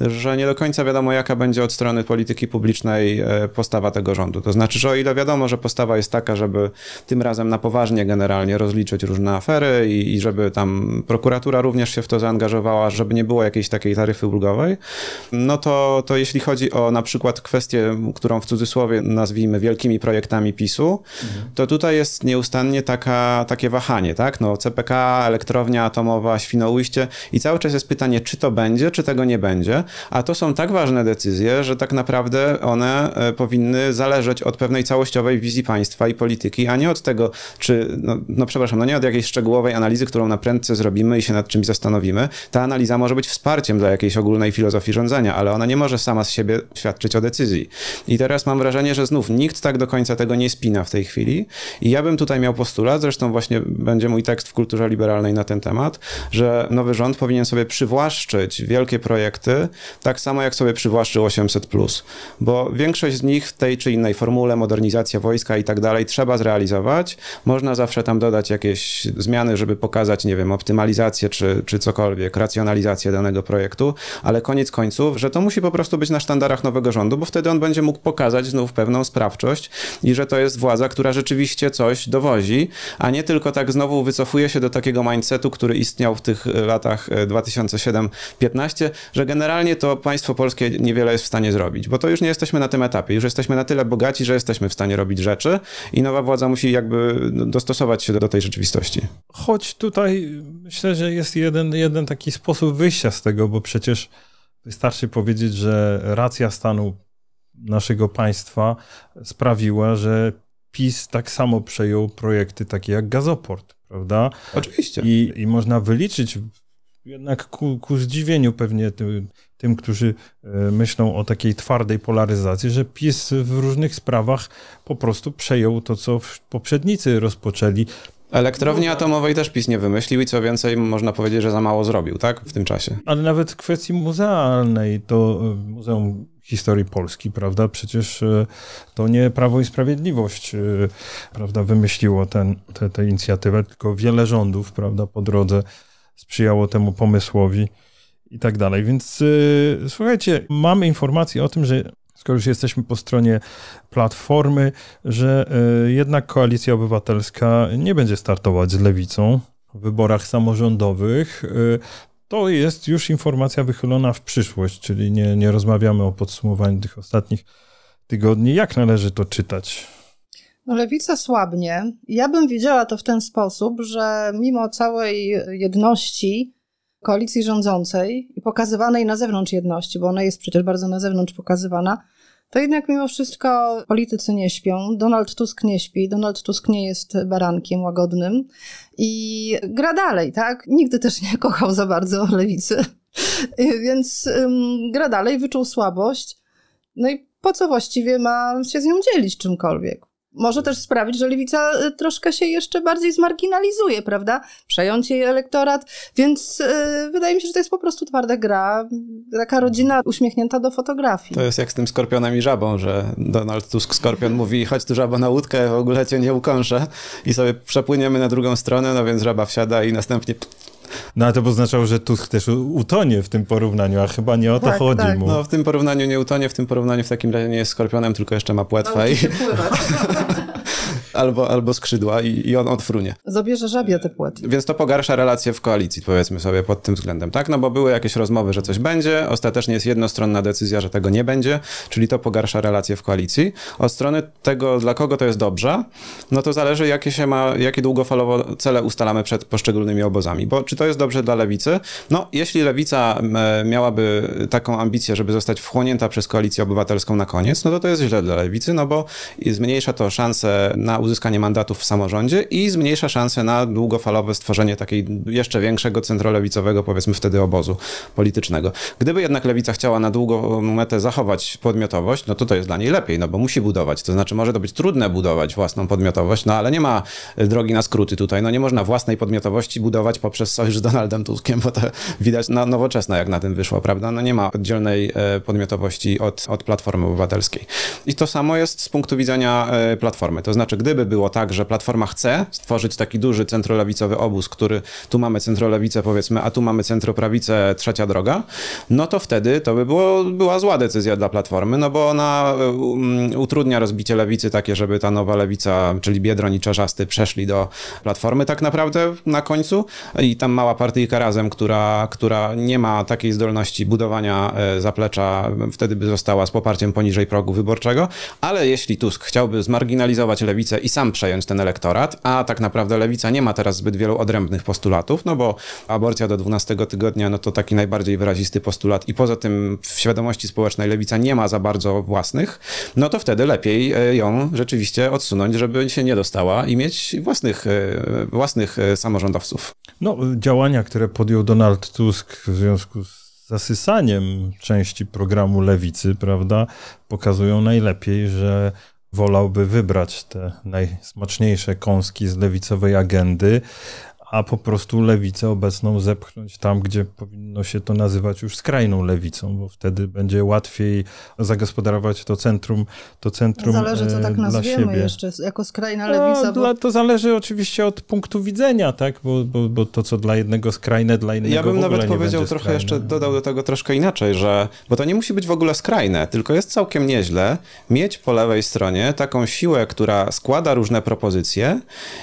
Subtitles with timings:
[0.00, 4.40] że nie do końca wiadomo, jaka będzie od strony polityki publicznej e, postawa tego rządu.
[4.40, 6.70] To znaczy, że o ile wiadomo, że postawa jest taka, żeby
[7.06, 12.02] tym razem na poważnie generalnie rozliczyć różne afery i, i żeby tam prokuratura również się
[12.02, 14.76] w to zaangażowała, żeby nie było jakiejś takiej taryfy ulgowej,
[15.32, 20.52] no to, to jeśli chodzi o na przykład kwestię, którą w cudzysłowie nazwijmy wielkimi projektami
[20.52, 21.50] PiSu, mhm.
[21.54, 24.40] to tutaj jest nieustannie taka, takie wahanie, tak?
[24.40, 29.24] No CPK, elektrownia atomowa, Świnoujście i cały czas jest pytanie, czy to będzie, czy tego
[29.24, 34.42] nie będzie, a to są tak ważne decyzje, że tak naprawdę one e, powinny zależeć
[34.42, 38.78] od pewnej całościowej wizji państwa i polityki, a nie od tego, czy, no, no przepraszam,
[38.78, 42.28] no nie od jakiejś szczegółowej analizy, którą na prędce zrobimy i się nad czymś zastanowimy.
[42.50, 46.24] Ta analiza może być wsparciem dla jakiejś ogólnej filozofii rządzenia, ale ona nie może sama
[46.24, 47.68] z siebie świadczyć o decyzji.
[48.08, 51.04] I teraz mam wrażenie, że znów nikt tak do końca tego nie spina w tej
[51.04, 51.46] chwili.
[51.80, 55.44] I ja bym tutaj miał postulat, zresztą właśnie będzie mój tekst w kulturze liberalnej na
[55.44, 55.98] ten temat,
[56.30, 59.68] że nowy rząd powinien powinien sobie przywłaszczyć wielkie projekty,
[60.02, 61.66] tak samo jak sobie przywłaszczył 800,
[62.40, 66.38] bo większość z nich w tej czy innej formule, modernizacja wojska i tak dalej, trzeba
[66.38, 67.16] zrealizować.
[67.44, 73.12] Można zawsze tam dodać jakieś zmiany, żeby pokazać, nie wiem, optymalizację czy, czy cokolwiek, racjonalizację
[73.12, 77.18] danego projektu, ale koniec końców, że to musi po prostu być na sztandarach nowego rządu,
[77.18, 79.70] bo wtedy on będzie mógł pokazać znów pewną sprawczość
[80.02, 82.68] i że to jest władza, która rzeczywiście coś dowozi,
[82.98, 87.08] a nie tylko tak znowu wycofuje się do takiego mindsetu, który istniał w tych latach
[87.26, 92.20] 2007-15, e, że generalnie to państwo polskie niewiele jest w stanie zrobić, bo to już
[92.20, 95.18] nie jesteśmy na tym etapie, już jesteśmy na tyle bogaci, że jesteśmy w stanie robić
[95.18, 95.60] rzeczy
[95.92, 99.00] i nowa władza musi jakby dostosować się do tej rzeczywistości.
[99.32, 104.08] Choć tutaj myślę, że jest jeden, jeden taki sposób wyjścia z tego, bo przecież
[104.64, 106.96] wystarczy powiedzieć, że racja stanu
[107.54, 108.76] naszego państwa
[109.24, 110.32] sprawiła, że
[110.70, 114.30] PiS tak samo przejął projekty takie jak gazoport, prawda?
[114.54, 115.02] Oczywiście.
[115.04, 116.38] I, i można wyliczyć
[117.06, 122.84] jednak ku, ku zdziwieniu pewnie tym, tym, którzy e, myślą o takiej twardej polaryzacji, że
[122.84, 124.48] PiS w różnych sprawach
[124.84, 127.86] po prostu przejął to, co poprzednicy rozpoczęli.
[128.32, 132.18] Elektrowni atomowej też PiS nie wymyślił i co więcej, można powiedzieć, że za mało zrobił,
[132.18, 132.40] tak?
[132.40, 132.96] W tym czasie.
[133.06, 137.68] Ale nawet w kwestii muzealnej, to e, Muzeum Historii Polski, prawda?
[137.68, 138.46] Przecież e,
[138.94, 140.56] to nie Prawo i Sprawiedliwość,
[141.32, 142.54] prawda, wymyśliło tę
[143.08, 145.62] inicjatywę, tylko wiele rządów, prawda, po drodze
[146.16, 147.68] sprzyjało temu pomysłowi
[148.30, 148.84] i tak dalej.
[148.84, 153.40] Więc yy, słuchajcie, mamy informacje o tym, że skoro już jesteśmy po stronie
[153.90, 154.72] Platformy,
[155.04, 155.50] że
[155.84, 159.40] yy, jednak Koalicja Obywatelska nie będzie startować z Lewicą
[159.74, 161.42] w wyborach samorządowych.
[161.42, 161.78] Yy,
[162.28, 167.44] to jest już informacja wychylona w przyszłość, czyli nie, nie rozmawiamy o podsumowaniu tych ostatnich
[168.06, 168.54] tygodni.
[168.54, 169.86] Jak należy to czytać?
[170.66, 171.92] Lewica słabnie.
[172.08, 176.54] Ja bym widziała to w ten sposób, że mimo całej jedności
[177.02, 182.02] koalicji rządzącej i pokazywanej na zewnątrz jedności, bo ona jest przecież bardzo na zewnątrz pokazywana,
[182.50, 184.96] to jednak mimo wszystko politycy nie śpią.
[184.96, 186.08] Donald Tusk nie śpi.
[186.08, 188.44] Donald Tusk nie jest barankiem łagodnym
[188.98, 190.64] i gra dalej, tak?
[190.66, 192.84] Nigdy też nie kochał za bardzo lewicy,
[193.84, 194.28] więc
[194.92, 196.38] gra dalej, wyczuł słabość.
[196.96, 200.13] No i po co właściwie ma się z nią dzielić czymkolwiek?
[200.34, 204.40] Może też sprawić, że lewica y, troszkę się jeszcze bardziej zmarginalizuje, prawda?
[204.66, 205.84] Przejąć jej elektorat,
[206.16, 208.88] więc yy, wydaje mi się, że to jest po prostu twarda gra,
[209.32, 211.34] taka rodzina uśmiechnięta do fotografii.
[211.34, 214.94] To jest jak z tym skorpionem i żabą, że Donald Tusk skorpion mówi, chodź tu
[214.94, 216.86] żaba na łódkę, w ogóle cię nie ukąszę
[217.26, 220.34] i sobie przepłyniemy na drugą stronę, no więc żaba wsiada i następnie
[221.16, 224.54] no ale to by oznaczało, że Tusk też utonie w tym porównaniu, a chyba nie
[224.54, 225.18] o to tak, chodzi tak.
[225.18, 225.26] mu.
[225.26, 228.14] No w tym porównaniu nie utonie, w tym porównaniu w takim razie nie jest skorpionem,
[228.14, 229.12] tylko jeszcze ma płetwę.
[229.12, 229.16] I...
[231.14, 233.14] albo, albo skrzydła i, i on odfrunie.
[233.26, 234.48] Zabierze żabie te płety.
[234.48, 237.48] Więc to pogarsza relacje w koalicji, powiedzmy sobie pod tym względem, tak?
[237.48, 241.24] No bo były jakieś rozmowy, że coś będzie, ostatecznie jest jednostronna decyzja, że tego nie
[241.24, 243.52] będzie, czyli to pogarsza relacje w koalicji.
[243.78, 245.84] Od strony tego, dla kogo to jest dobrze,
[246.30, 250.76] no to zależy, jakie się ma, jakie długofalowo cele ustalamy przed poszczególnymi obozami, bo czy
[250.76, 251.80] to jest dobrze dla lewicy?
[252.10, 253.22] No, jeśli lewica
[253.64, 258.02] miałaby taką ambicję, żeby zostać wchłonięta przez koalicję obywatelską na koniec, no to to jest
[258.02, 259.04] źle dla lewicy, no bo
[259.46, 265.06] zmniejsza to szanse na uzyskanie mandatów w samorządzie i zmniejsza szanse na długofalowe stworzenie takiej
[265.26, 267.76] jeszcze większego centrolewicowego, powiedzmy wtedy obozu
[268.14, 268.72] politycznego.
[268.98, 272.90] Gdyby jednak lewica chciała na długą metę zachować podmiotowość, no to to jest dla niej
[272.90, 274.02] lepiej, no bo musi budować.
[274.02, 277.02] To znaczy może to być trudne budować własną podmiotowość, no ale nie ma
[277.36, 278.42] drogi na skróty tutaj.
[278.42, 281.80] No nie można własnej podmiotowości budować poprzez sojusz z Donaldem Tuskiem, bo to
[282.20, 284.10] widać na nowoczesne, jak na tym wyszło, prawda?
[284.10, 287.66] No nie ma oddzielnej e, podmiotowości od, od Platformy Obywatelskiej.
[288.06, 290.42] I to samo jest z punktu widzenia e, Platformy.
[290.42, 294.82] To znaczy, gdyby gdyby było tak, że Platforma chce stworzyć taki duży centrolewicowy obóz, który
[295.08, 298.42] tu mamy centrolewicę powiedzmy, a tu mamy centroprawicę trzecia droga,
[298.90, 303.36] no to wtedy to by było, była zła decyzja dla Platformy, no bo ona um,
[303.36, 307.68] utrudnia rozbicie lewicy takie, żeby ta nowa lewica, czyli Biedroń i Czarzasty przeszli do
[308.02, 309.84] Platformy tak naprawdę na końcu.
[310.18, 315.96] I tam mała partyjka razem, która, która nie ma takiej zdolności budowania e, zaplecza, wtedy
[315.96, 318.08] by została z poparciem poniżej progu wyborczego,
[318.40, 323.30] ale jeśli Tusk chciałby zmarginalizować lewicę i sam przejąć ten elektorat, a tak naprawdę lewica
[323.30, 325.56] nie ma teraz zbyt wielu odrębnych postulatów, no bo
[325.88, 330.48] aborcja do 12 tygodnia, no to taki najbardziej wyrazisty postulat i poza tym w świadomości
[330.48, 332.60] społecznej lewica nie ma za bardzo własnych,
[332.96, 337.66] no to wtedy lepiej e, ją rzeczywiście odsunąć, żeby się nie dostała i mieć własnych,
[337.66, 339.72] e, własnych e, samorządowców.
[340.00, 346.66] No, działania, które podjął Donald Tusk w związku z zasysaniem części programu lewicy, prawda,
[347.08, 348.72] pokazują najlepiej, że
[349.14, 353.60] wolałby wybrać te najsmaczniejsze kąski z lewicowej agendy,
[354.34, 359.56] a po prostu lewicę obecną zepchnąć tam, gdzie powinno się to nazywać już skrajną lewicą,
[359.56, 361.04] bo wtedy będzie łatwiej
[361.38, 362.86] zagospodarować to centrum,
[363.20, 364.96] to centrum Zależy, co tak dla nazwiemy siebie.
[364.96, 366.42] jeszcze, jako skrajna lewica.
[366.42, 366.60] No, bo...
[366.60, 369.14] dla, to zależy oczywiście od punktu widzenia, tak?
[369.24, 372.08] Bo, bo, bo to, co dla jednego skrajne, dla innego Ja bym w ogóle nawet
[372.08, 372.74] powiedział trochę skrajne.
[372.74, 376.26] jeszcze, dodał do tego troszkę inaczej, że, bo to nie musi być w ogóle skrajne,
[376.26, 377.56] tylko jest całkiem nieźle
[377.90, 381.80] mieć po lewej stronie taką siłę, która składa różne propozycje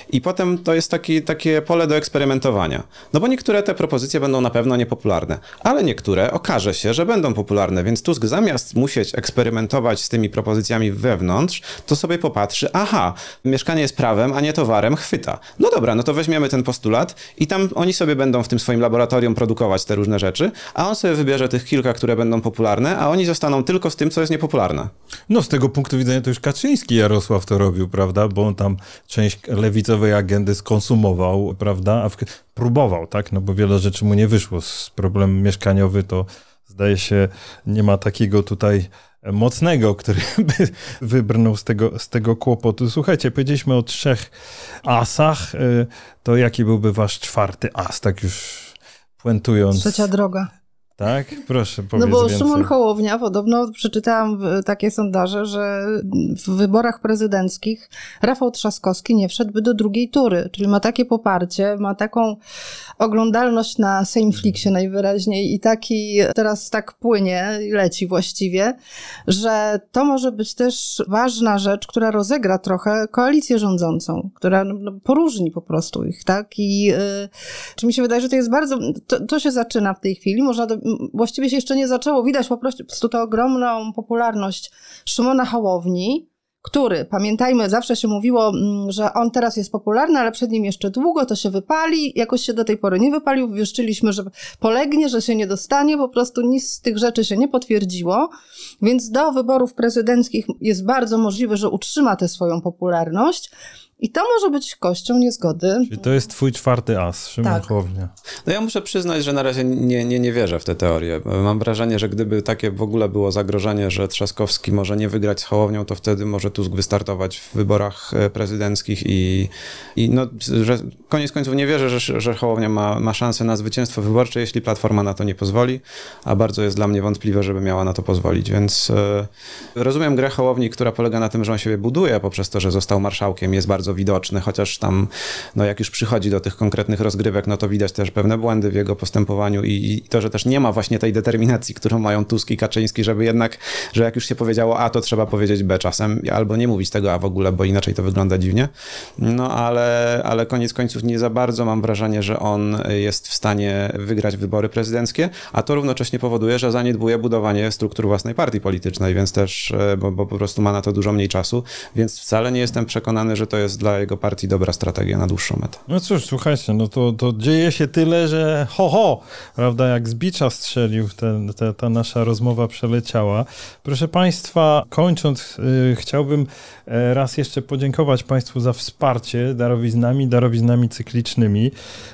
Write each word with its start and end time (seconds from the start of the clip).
i 0.10 0.22
potem 0.22 0.58
to 0.58 0.74
jest 0.74 0.92
taki, 0.92 1.22
takie 1.22 1.62
pole 1.62 1.88
do 1.88 2.01
eksperymentowania. 2.02 2.84
No 3.14 3.20
bo 3.20 3.28
niektóre 3.28 3.64
te 3.64 3.74
propozycje 3.78 4.20
będą 4.20 4.42
na 4.42 4.50
pewno 4.50 4.74
niepopularne, 4.76 5.40
ale 5.64 5.84
niektóre 5.84 6.32
okaże 6.32 6.74
się, 6.74 6.94
że 6.94 7.06
będą 7.06 7.34
popularne, 7.34 7.84
więc 7.84 8.02
Tusk 8.02 8.26
zamiast 8.26 8.76
musieć 8.76 9.16
eksperymentować 9.16 10.02
z 10.02 10.10
tymi 10.10 10.30
propozycjami 10.30 10.92
wewnątrz, 10.92 11.62
to 11.86 11.96
sobie 11.96 12.18
popatrzy, 12.18 12.70
aha, 12.74 13.14
mieszkanie 13.46 13.82
jest 13.82 13.98
prawem, 13.98 14.34
a 14.34 14.42
nie 14.42 14.54
towarem, 14.54 14.96
chwyta. 14.96 15.40
No 15.60 15.70
dobra, 15.70 15.96
no 15.96 16.04
to 16.04 16.14
weźmiemy 16.14 16.50
ten 16.50 16.64
postulat 16.64 17.16
i 17.38 17.48
tam 17.48 17.70
oni 17.76 17.94
sobie 17.94 18.16
będą 18.16 18.44
w 18.44 18.48
tym 18.48 18.60
swoim 18.60 18.82
laboratorium 18.82 19.36
produkować 19.36 19.86
te 19.86 19.96
różne 19.96 20.20
rzeczy, 20.20 20.52
a 20.74 20.90
on 20.90 20.96
sobie 20.96 21.14
wybierze 21.14 21.50
tych 21.50 21.66
kilka, 21.66 21.94
które 21.94 22.16
będą 22.16 22.42
popularne, 22.42 22.98
a 22.98 23.10
oni 23.10 23.26
zostaną 23.26 23.64
tylko 23.64 23.90
z 23.90 23.96
tym, 23.96 24.10
co 24.10 24.22
jest 24.22 24.32
niepopularne. 24.32 24.88
No 25.30 25.42
z 25.42 25.48
tego 25.48 25.70
punktu 25.70 25.98
widzenia 25.98 26.22
to 26.22 26.30
już 26.30 26.40
Kaczyński 26.40 26.96
Jarosław 26.96 27.46
to 27.46 27.58
robił, 27.58 27.90
prawda? 27.90 28.28
Bo 28.28 28.48
on 28.48 28.56
tam 28.56 28.78
część 29.08 29.40
lewicowej 29.48 30.14
agendy 30.14 30.56
skonsumował, 30.56 31.56
prawda? 31.60 31.91
A 31.94 32.10
w, 32.10 32.18
próbował, 32.54 33.08
tak? 33.08 33.32
No 33.32 33.42
bo 33.42 33.54
wiele 33.54 33.80
rzeczy 33.80 34.06
mu 34.06 34.14
nie 34.14 34.28
wyszło. 34.28 34.62
Z 34.62 34.92
problem 34.96 35.42
mieszkaniowy 35.42 36.04
to 36.04 36.26
zdaje 36.66 36.98
się 36.98 37.28
nie 37.66 37.84
ma 37.84 37.98
takiego 37.98 38.44
tutaj 38.44 38.90
mocnego, 39.34 39.96
który 40.02 40.22
by 40.38 40.70
wybrnął 41.02 41.58
z 41.58 41.64
tego, 41.64 42.00
z 42.00 42.10
tego 42.10 42.36
kłopotu. 42.36 42.90
Słuchajcie, 42.90 43.32
powiedzieliśmy 43.32 43.76
o 43.76 43.84
trzech 43.84 44.32
asach. 44.84 45.56
Y, 45.56 45.88
To 46.24 46.36
jaki 46.36 46.66
byłby 46.66 46.94
wasz 46.94 47.20
czwarty 47.20 47.70
as, 47.74 48.00
tak 48.00 48.24
już 48.24 48.66
puentując? 49.18 49.80
Trzecia 49.80 50.08
droga. 50.08 50.61
Tak? 50.96 51.28
Proszę 51.48 51.82
No 51.82 51.88
powiedz 51.90 52.10
bo 52.10 52.20
więcej. 52.20 52.38
Szymon 52.38 52.64
Hołownia, 52.64 53.20
podobno 53.20 53.72
przeczytałam 53.72 54.40
takie 54.66 54.92
sondaże, 54.92 55.46
że 55.46 55.86
w 56.46 56.50
wyborach 56.50 57.02
prezydenckich 57.02 57.90
Rafał 58.22 58.52
Trzaskowski 58.52 59.16
nie 59.16 59.30
wszedłby 59.30 59.62
do 59.62 59.74
drugiej 59.74 60.10
tury, 60.10 60.50
czyli 60.52 60.68
ma 60.68 60.80
takie 60.80 61.06
poparcie, 61.06 61.78
ma 61.80 61.96
taką 61.96 62.36
oglądalność 62.98 63.78
na 63.78 64.06
Sejmflixie 64.06 64.72
najwyraźniej 64.72 65.54
i 65.54 65.60
taki 65.60 66.20
teraz 66.36 66.70
tak 66.70 66.94
płynie 66.94 67.60
i 67.68 67.72
leci 67.72 68.08
właściwie, 68.08 68.74
że 69.28 69.80
to 69.92 70.06
może 70.06 70.32
być 70.32 70.54
też 70.54 71.04
ważna 71.08 71.58
rzecz, 71.58 71.88
która 71.88 72.12
rozegra 72.12 72.58
trochę 72.58 73.08
koalicję 73.12 73.60
rządzącą, 73.60 74.30
która 74.36 74.64
no, 74.64 74.74
no, 74.80 74.92
poróżni 75.04 75.52
po 75.52 75.62
prostu 75.62 76.04
ich, 76.04 76.24
tak? 76.24 76.60
I 76.60 76.94
y, 76.94 77.30
czy 77.76 77.88
mi 77.88 77.94
się 77.94 78.02
wydaje, 78.02 78.22
że 78.22 78.30
to 78.30 78.36
jest 78.36 78.52
bardzo, 78.52 78.80
to, 79.08 79.26
to 79.26 79.40
się 79.40 79.52
zaczyna 79.52 79.94
w 79.94 80.00
tej 80.00 80.16
chwili, 80.16 80.44
można 80.44 80.66
do, 80.66 80.78
właściwie 81.14 81.50
się 81.50 81.56
jeszcze 81.56 81.76
nie 81.76 81.88
zaczęło, 81.88 82.24
widać 82.24 82.48
po 82.48 82.58
prostu 82.58 83.10
tę 83.10 83.22
ogromną 83.22 83.94
popularność 83.94 84.72
Szymona 85.06 85.46
Hołowni, 85.46 86.31
który, 86.62 87.06
pamiętajmy, 87.06 87.70
zawsze 87.70 87.96
się 87.96 88.08
mówiło, 88.08 88.50
mm, 88.50 88.92
że 88.92 89.14
on 89.14 89.32
teraz 89.32 89.58
jest 89.58 89.72
popularny, 89.72 90.20
ale 90.20 90.32
przed 90.32 90.52
nim 90.52 90.66
jeszcze 90.66 90.90
długo 90.90 91.26
to 91.26 91.36
się 91.36 91.50
wypali. 91.50 92.14
Jakoś 92.16 92.42
się 92.42 92.54
do 92.54 92.64
tej 92.64 92.78
pory 92.78 93.00
nie 93.00 93.12
wypalił. 93.12 93.52
Wieszczyliśmy, 93.52 94.14
że 94.14 94.24
polegnie, 94.60 95.10
że 95.10 95.22
się 95.22 95.36
nie 95.36 95.48
dostanie. 95.48 95.98
Po 95.98 96.10
prostu 96.10 96.42
nic 96.42 96.72
z 96.72 96.82
tych 96.82 96.98
rzeczy 96.98 97.26
się 97.26 97.38
nie 97.38 97.48
potwierdziło. 97.48 98.30
Więc 98.82 99.10
do 99.10 99.32
wyborów 99.32 99.74
prezydenckich 99.74 100.46
jest 100.62 100.86
bardzo 100.86 101.18
możliwe, 101.18 101.58
że 101.58 101.70
utrzyma 101.70 102.16
tę 102.16 102.28
swoją 102.28 102.62
popularność. 102.62 103.52
I 104.02 104.10
to 104.10 104.22
może 104.36 104.50
być 104.52 104.76
kością 104.76 105.18
niezgody. 105.18 105.76
Czyli 105.90 106.02
to 106.02 106.12
jest 106.12 106.30
twój 106.30 106.52
czwarty 106.52 107.00
as, 107.00 107.28
Szymon 107.28 107.54
Tak. 107.54 107.64
Hołownia. 107.64 108.10
No 108.46 108.54
ja 108.54 108.62
muszę 108.62 108.82
przyznać, 108.82 109.24
że 109.24 109.34
na 109.34 109.44
razie 109.44 109.64
nie, 109.64 110.06
nie, 110.06 110.20
nie 110.20 110.34
wierzę 110.34 110.60
w 110.60 110.64
tę 110.64 110.76
teorię. 110.76 111.22
Mam 111.26 111.60
wrażenie, 111.60 112.00
że 112.00 112.10
gdyby 112.10 112.42
takie 112.42 112.72
w 112.72 112.82
ogóle 112.82 113.10
było 113.10 113.32
zagrożenie, 113.32 113.92
że 113.92 114.08
Trzaskowski 114.08 114.72
może 114.72 114.98
nie 114.98 115.10
wygrać 115.10 115.42
z 115.42 115.44
Hołownią, 115.44 115.86
to 115.86 115.96
wtedy 115.96 116.26
może 116.26 116.52
Tusk 116.52 116.72
wystartować 116.72 117.40
w 117.40 117.56
wyborach 117.56 118.12
e, 118.14 118.30
prezydenckich 118.30 119.04
i, 119.06 119.50
i 119.96 120.10
no, 120.10 120.28
że 120.64 120.78
koniec 121.10 121.32
końców 121.32 121.56
nie 121.56 121.68
wierzę, 121.68 122.00
że, 122.00 122.22
że 122.22 122.34
Hołownia 122.34 122.70
ma, 122.70 123.00
ma 123.00 123.14
szansę 123.14 123.44
na 123.44 123.56
zwycięstwo 123.56 124.02
wyborcze, 124.02 124.40
jeśli 124.40 124.62
Platforma 124.62 125.04
na 125.04 125.14
to 125.14 125.24
nie 125.24 125.36
pozwoli, 125.36 125.80
a 126.24 126.36
bardzo 126.36 126.62
jest 126.62 126.76
dla 126.76 126.88
mnie 126.88 127.02
wątpliwe, 127.02 127.44
żeby 127.44 127.62
miała 127.62 127.84
na 127.84 127.94
to 127.94 128.02
pozwolić, 128.02 128.52
więc 128.52 128.90
e, 128.90 129.28
rozumiem 129.76 130.16
grę 130.16 130.30
Hołowni, 130.30 130.70
która 130.70 130.92
polega 130.92 131.20
na 131.20 131.30
tym, 131.30 131.46
że 131.46 131.52
on 131.52 131.58
siebie 131.58 131.78
buduje 131.78 132.20
poprzez 132.20 132.50
to, 132.50 132.60
że 132.60 132.72
został 132.72 133.00
marszałkiem, 133.00 133.54
jest 133.54 133.68
bardzo 133.68 133.91
widoczny, 133.94 134.42
chociaż 134.42 134.78
tam, 134.78 135.08
no 135.56 135.66
jak 135.66 135.80
już 135.80 135.92
przychodzi 135.92 136.30
do 136.30 136.40
tych 136.40 136.56
konkretnych 136.56 137.02
rozgrywek, 137.02 137.48
no 137.48 137.58
to 137.58 137.70
widać 137.70 137.92
też 137.92 138.12
pewne 138.12 138.38
błędy 138.38 138.72
w 138.72 138.76
jego 138.76 138.96
postępowaniu 138.96 139.64
i, 139.64 139.72
i 139.72 140.02
to, 140.02 140.22
że 140.22 140.30
też 140.30 140.46
nie 140.46 140.60
ma 140.60 140.72
właśnie 140.72 141.00
tej 141.00 141.14
determinacji, 141.14 141.76
którą 141.76 142.00
mają 142.00 142.26
Tusk 142.26 142.52
i 142.52 142.58
Kaczyński, 142.58 143.04
żeby 143.04 143.26
jednak, 143.26 143.58
że 143.94 144.04
jak 144.04 144.16
już 144.16 144.26
się 144.26 144.36
powiedziało 144.36 144.80
A, 144.80 144.90
to 144.90 145.02
trzeba 145.02 145.26
powiedzieć 145.26 145.64
B 145.64 145.80
czasem, 145.80 146.22
albo 146.32 146.56
nie 146.56 146.68
mówić 146.68 146.90
tego 146.90 147.14
A 147.14 147.20
w 147.20 147.26
ogóle, 147.26 147.52
bo 147.52 147.64
inaczej 147.64 147.94
to 147.94 148.04
wygląda 148.04 148.38
dziwnie. 148.38 148.70
No 149.18 149.52
ale, 149.52 150.22
ale 150.26 150.46
koniec 150.46 150.74
końców 150.74 151.04
nie 151.04 151.20
za 151.20 151.30
bardzo 151.30 151.66
mam 151.66 151.82
wrażenie, 151.82 152.24
że 152.24 152.40
on 152.40 152.78
jest 152.90 153.28
w 153.28 153.34
stanie 153.34 153.92
wygrać 153.94 154.38
wybory 154.38 154.70
prezydenckie, 154.70 155.30
a 155.54 155.64
to 155.64 155.76
równocześnie 155.76 156.20
powoduje, 156.20 156.60
że 156.60 156.72
zaniedbuje 156.72 157.18
budowanie 157.18 157.72
struktur 157.72 158.08
własnej 158.08 158.36
partii 158.36 158.62
politycznej, 158.62 159.14
więc 159.14 159.32
też, 159.32 159.72
e, 159.72 159.98
bo, 159.98 160.12
bo 160.12 160.26
po 160.26 160.38
prostu 160.38 160.62
ma 160.62 160.72
na 160.72 160.82
to 160.82 160.92
dużo 160.92 161.14
mniej 161.14 161.30
czasu, 161.30 161.64
więc 161.96 162.20
wcale 162.20 162.52
nie 162.52 162.60
jestem 162.60 162.86
przekonany, 162.86 163.36
że 163.36 163.48
to 163.48 163.58
jest 163.58 163.80
dla 163.82 164.00
jego 164.00 164.18
partii 164.18 164.48
dobra 164.48 164.74
strategia 164.74 165.18
na 165.18 165.28
dłuższą 165.28 165.58
metę. 165.62 165.78
No 165.88 166.00
cóż, 166.00 166.26
słuchajcie, 166.26 166.74
no 166.74 166.88
to, 166.88 167.12
to 167.12 167.34
dzieje 167.38 167.72
się 167.72 167.88
tyle, 167.88 168.28
że 168.28 168.68
ho, 168.70 168.90
ho, 168.90 169.22
prawda, 169.56 169.88
jak 169.88 170.10
z 170.10 170.16
bicza 170.16 170.50
strzelił, 170.50 171.10
ten, 171.10 171.54
te, 171.54 171.74
ta 171.74 171.90
nasza 171.90 172.24
rozmowa 172.24 172.68
przeleciała. 172.68 173.46
Proszę 173.84 174.08
Państwa, 174.08 174.84
kończąc, 174.90 175.60
y, 175.60 175.96
chciałbym 175.96 176.48
e, 176.88 177.14
raz 177.14 177.38
jeszcze 177.38 177.62
podziękować 177.62 178.24
Państwu 178.24 178.60
za 178.60 178.74
wsparcie 178.74 179.54
darowiznami, 179.54 180.28
darowiznami 180.28 180.90
cyklicznymi. 180.90 181.72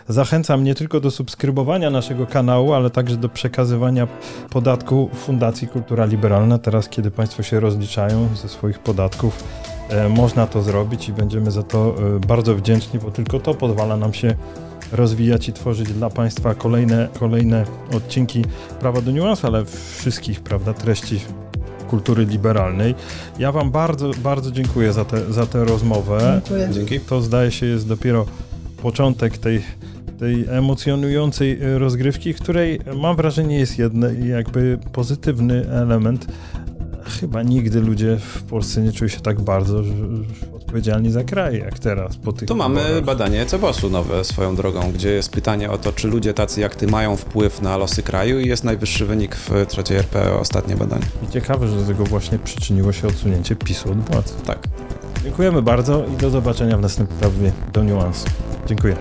Zachęcam 0.08 0.64
nie 0.64 0.76
tylko 0.76 1.00
do 1.00 1.12
subskrybowania 1.12 1.90
naszego 1.90 2.28
kanału, 2.28 2.74
ale 2.74 2.90
także 2.90 3.18
do 3.18 3.30
przekazywania 3.30 4.08
podatku 4.50 5.10
Fundacji 5.14 5.68
Kultura 5.68 6.06
Liberalna. 6.06 6.58
Teraz, 6.58 6.90
kiedy 6.90 7.12
Państwo 7.12 7.44
się 7.44 7.60
rozliczają 7.60 8.30
ze 8.36 8.50
swoich 8.50 8.80
podatków, 8.80 9.44
Można 10.10 10.48
to 10.48 10.62
zrobić 10.62 11.10
i 11.10 11.14
będziemy 11.14 11.52
za 11.52 11.64
to 11.64 11.96
e, 12.16 12.20
bardzo 12.20 12.56
wdzięczni, 12.56 13.00
bo 13.00 13.12
tylko 13.12 13.40
to 13.40 13.54
pozwala 13.54 13.98
nam 13.98 14.14
się 14.14 14.36
rozwijać 14.92 15.50
i 15.50 15.54
tworzyć 15.54 15.94
dla 15.94 16.10
Państwa 16.10 16.56
kolejne, 16.56 17.08
kolejne 17.20 17.66
odcinki 17.96 18.46
Prawa 18.80 19.02
do 19.02 19.12
Niuansu, 19.12 19.48
ale 19.48 19.66
wszystkich, 19.66 20.42
prawda, 20.42 20.74
treści 20.74 21.20
kultury 21.90 22.26
liberalnej. 22.26 22.96
Ja 23.40 23.52
Wam 23.52 23.72
bardzo, 23.72 24.12
bardzo 24.24 24.52
dziękuję 24.52 24.94
za, 24.94 25.06
te, 25.06 25.34
za 25.34 25.46
tę 25.46 25.66
rozmowę. 25.66 26.42
Dziękuję. 26.46 26.70
Dzięki. 26.72 27.00
To 27.00 27.22
zdaje 27.22 27.52
się 27.52 27.66
jest 27.66 27.88
dopiero 27.88 28.26
początek 28.82 29.38
tej, 29.38 29.64
tej 30.20 30.46
emocjonującej 30.50 31.62
e, 31.62 31.80
rozgrywki, 31.80 32.34
w 32.34 32.42
której 32.42 32.80
mam 32.96 33.16
wrażenie 33.16 33.60
jest 33.60 33.80
jeden 33.80 34.28
jakby 34.28 34.80
pozytywny 34.92 35.70
element. 35.70 36.28
Chyba 37.08 37.44
nigdy 37.44 37.82
ludzie 37.82 38.18
w 38.20 38.44
Polsce 38.44 38.82
nie 38.82 38.92
czują 38.92 39.10
się 39.10 39.20
tak 39.20 39.42
bardzo 39.42 39.84
odpowiedzialni 40.56 41.12
za 41.12 41.24
kraj 41.24 41.60
jak 41.60 41.80
teraz. 41.80 42.18
Po 42.18 42.34
tych 42.34 42.48
Tu 42.48 42.56
mamy 42.56 42.84
wyborach. 42.84 43.04
badanie 43.04 43.46
Cebosu 43.46 43.90
nowe 43.90 44.24
swoją 44.24 44.56
drogą, 44.56 44.92
gdzie 44.94 45.10
jest 45.12 45.32
pytanie 45.32 45.72
o 45.72 45.78
to, 45.78 45.92
czy 45.92 46.08
ludzie 46.08 46.34
tacy 46.34 46.62
jak 46.62 46.76
ty 46.76 46.88
mają 46.88 47.16
wpływ 47.16 47.62
na 47.62 47.78
losy 47.78 48.04
kraju 48.04 48.40
i 48.40 48.48
jest 48.48 48.64
najwyższy 48.64 49.06
wynik 49.06 49.36
w 49.36 49.66
trzeciej 49.68 49.98
RP 49.98 50.40
ostatnie 50.40 50.76
badanie. 50.76 51.06
I 51.30 51.32
ciekawe, 51.32 51.68
że 51.68 51.76
do 51.76 51.84
tego 51.84 52.04
właśnie 52.04 52.40
przyczyniło 52.40 52.92
się 52.92 53.08
odsunięcie 53.08 53.56
PiSu 53.56 53.92
od 53.92 54.00
władzy. 54.00 54.34
Tak. 54.46 54.60
Dziękujemy 55.24 55.62
bardzo 55.62 56.06
i 56.14 56.18
do 56.18 56.30
zobaczenia 56.30 56.78
w 56.78 56.82
następnym 56.82 57.20
prawie 57.20 57.52
do 57.74 57.84
niuansu. 57.84 58.26
Dziękuję. 58.68 58.96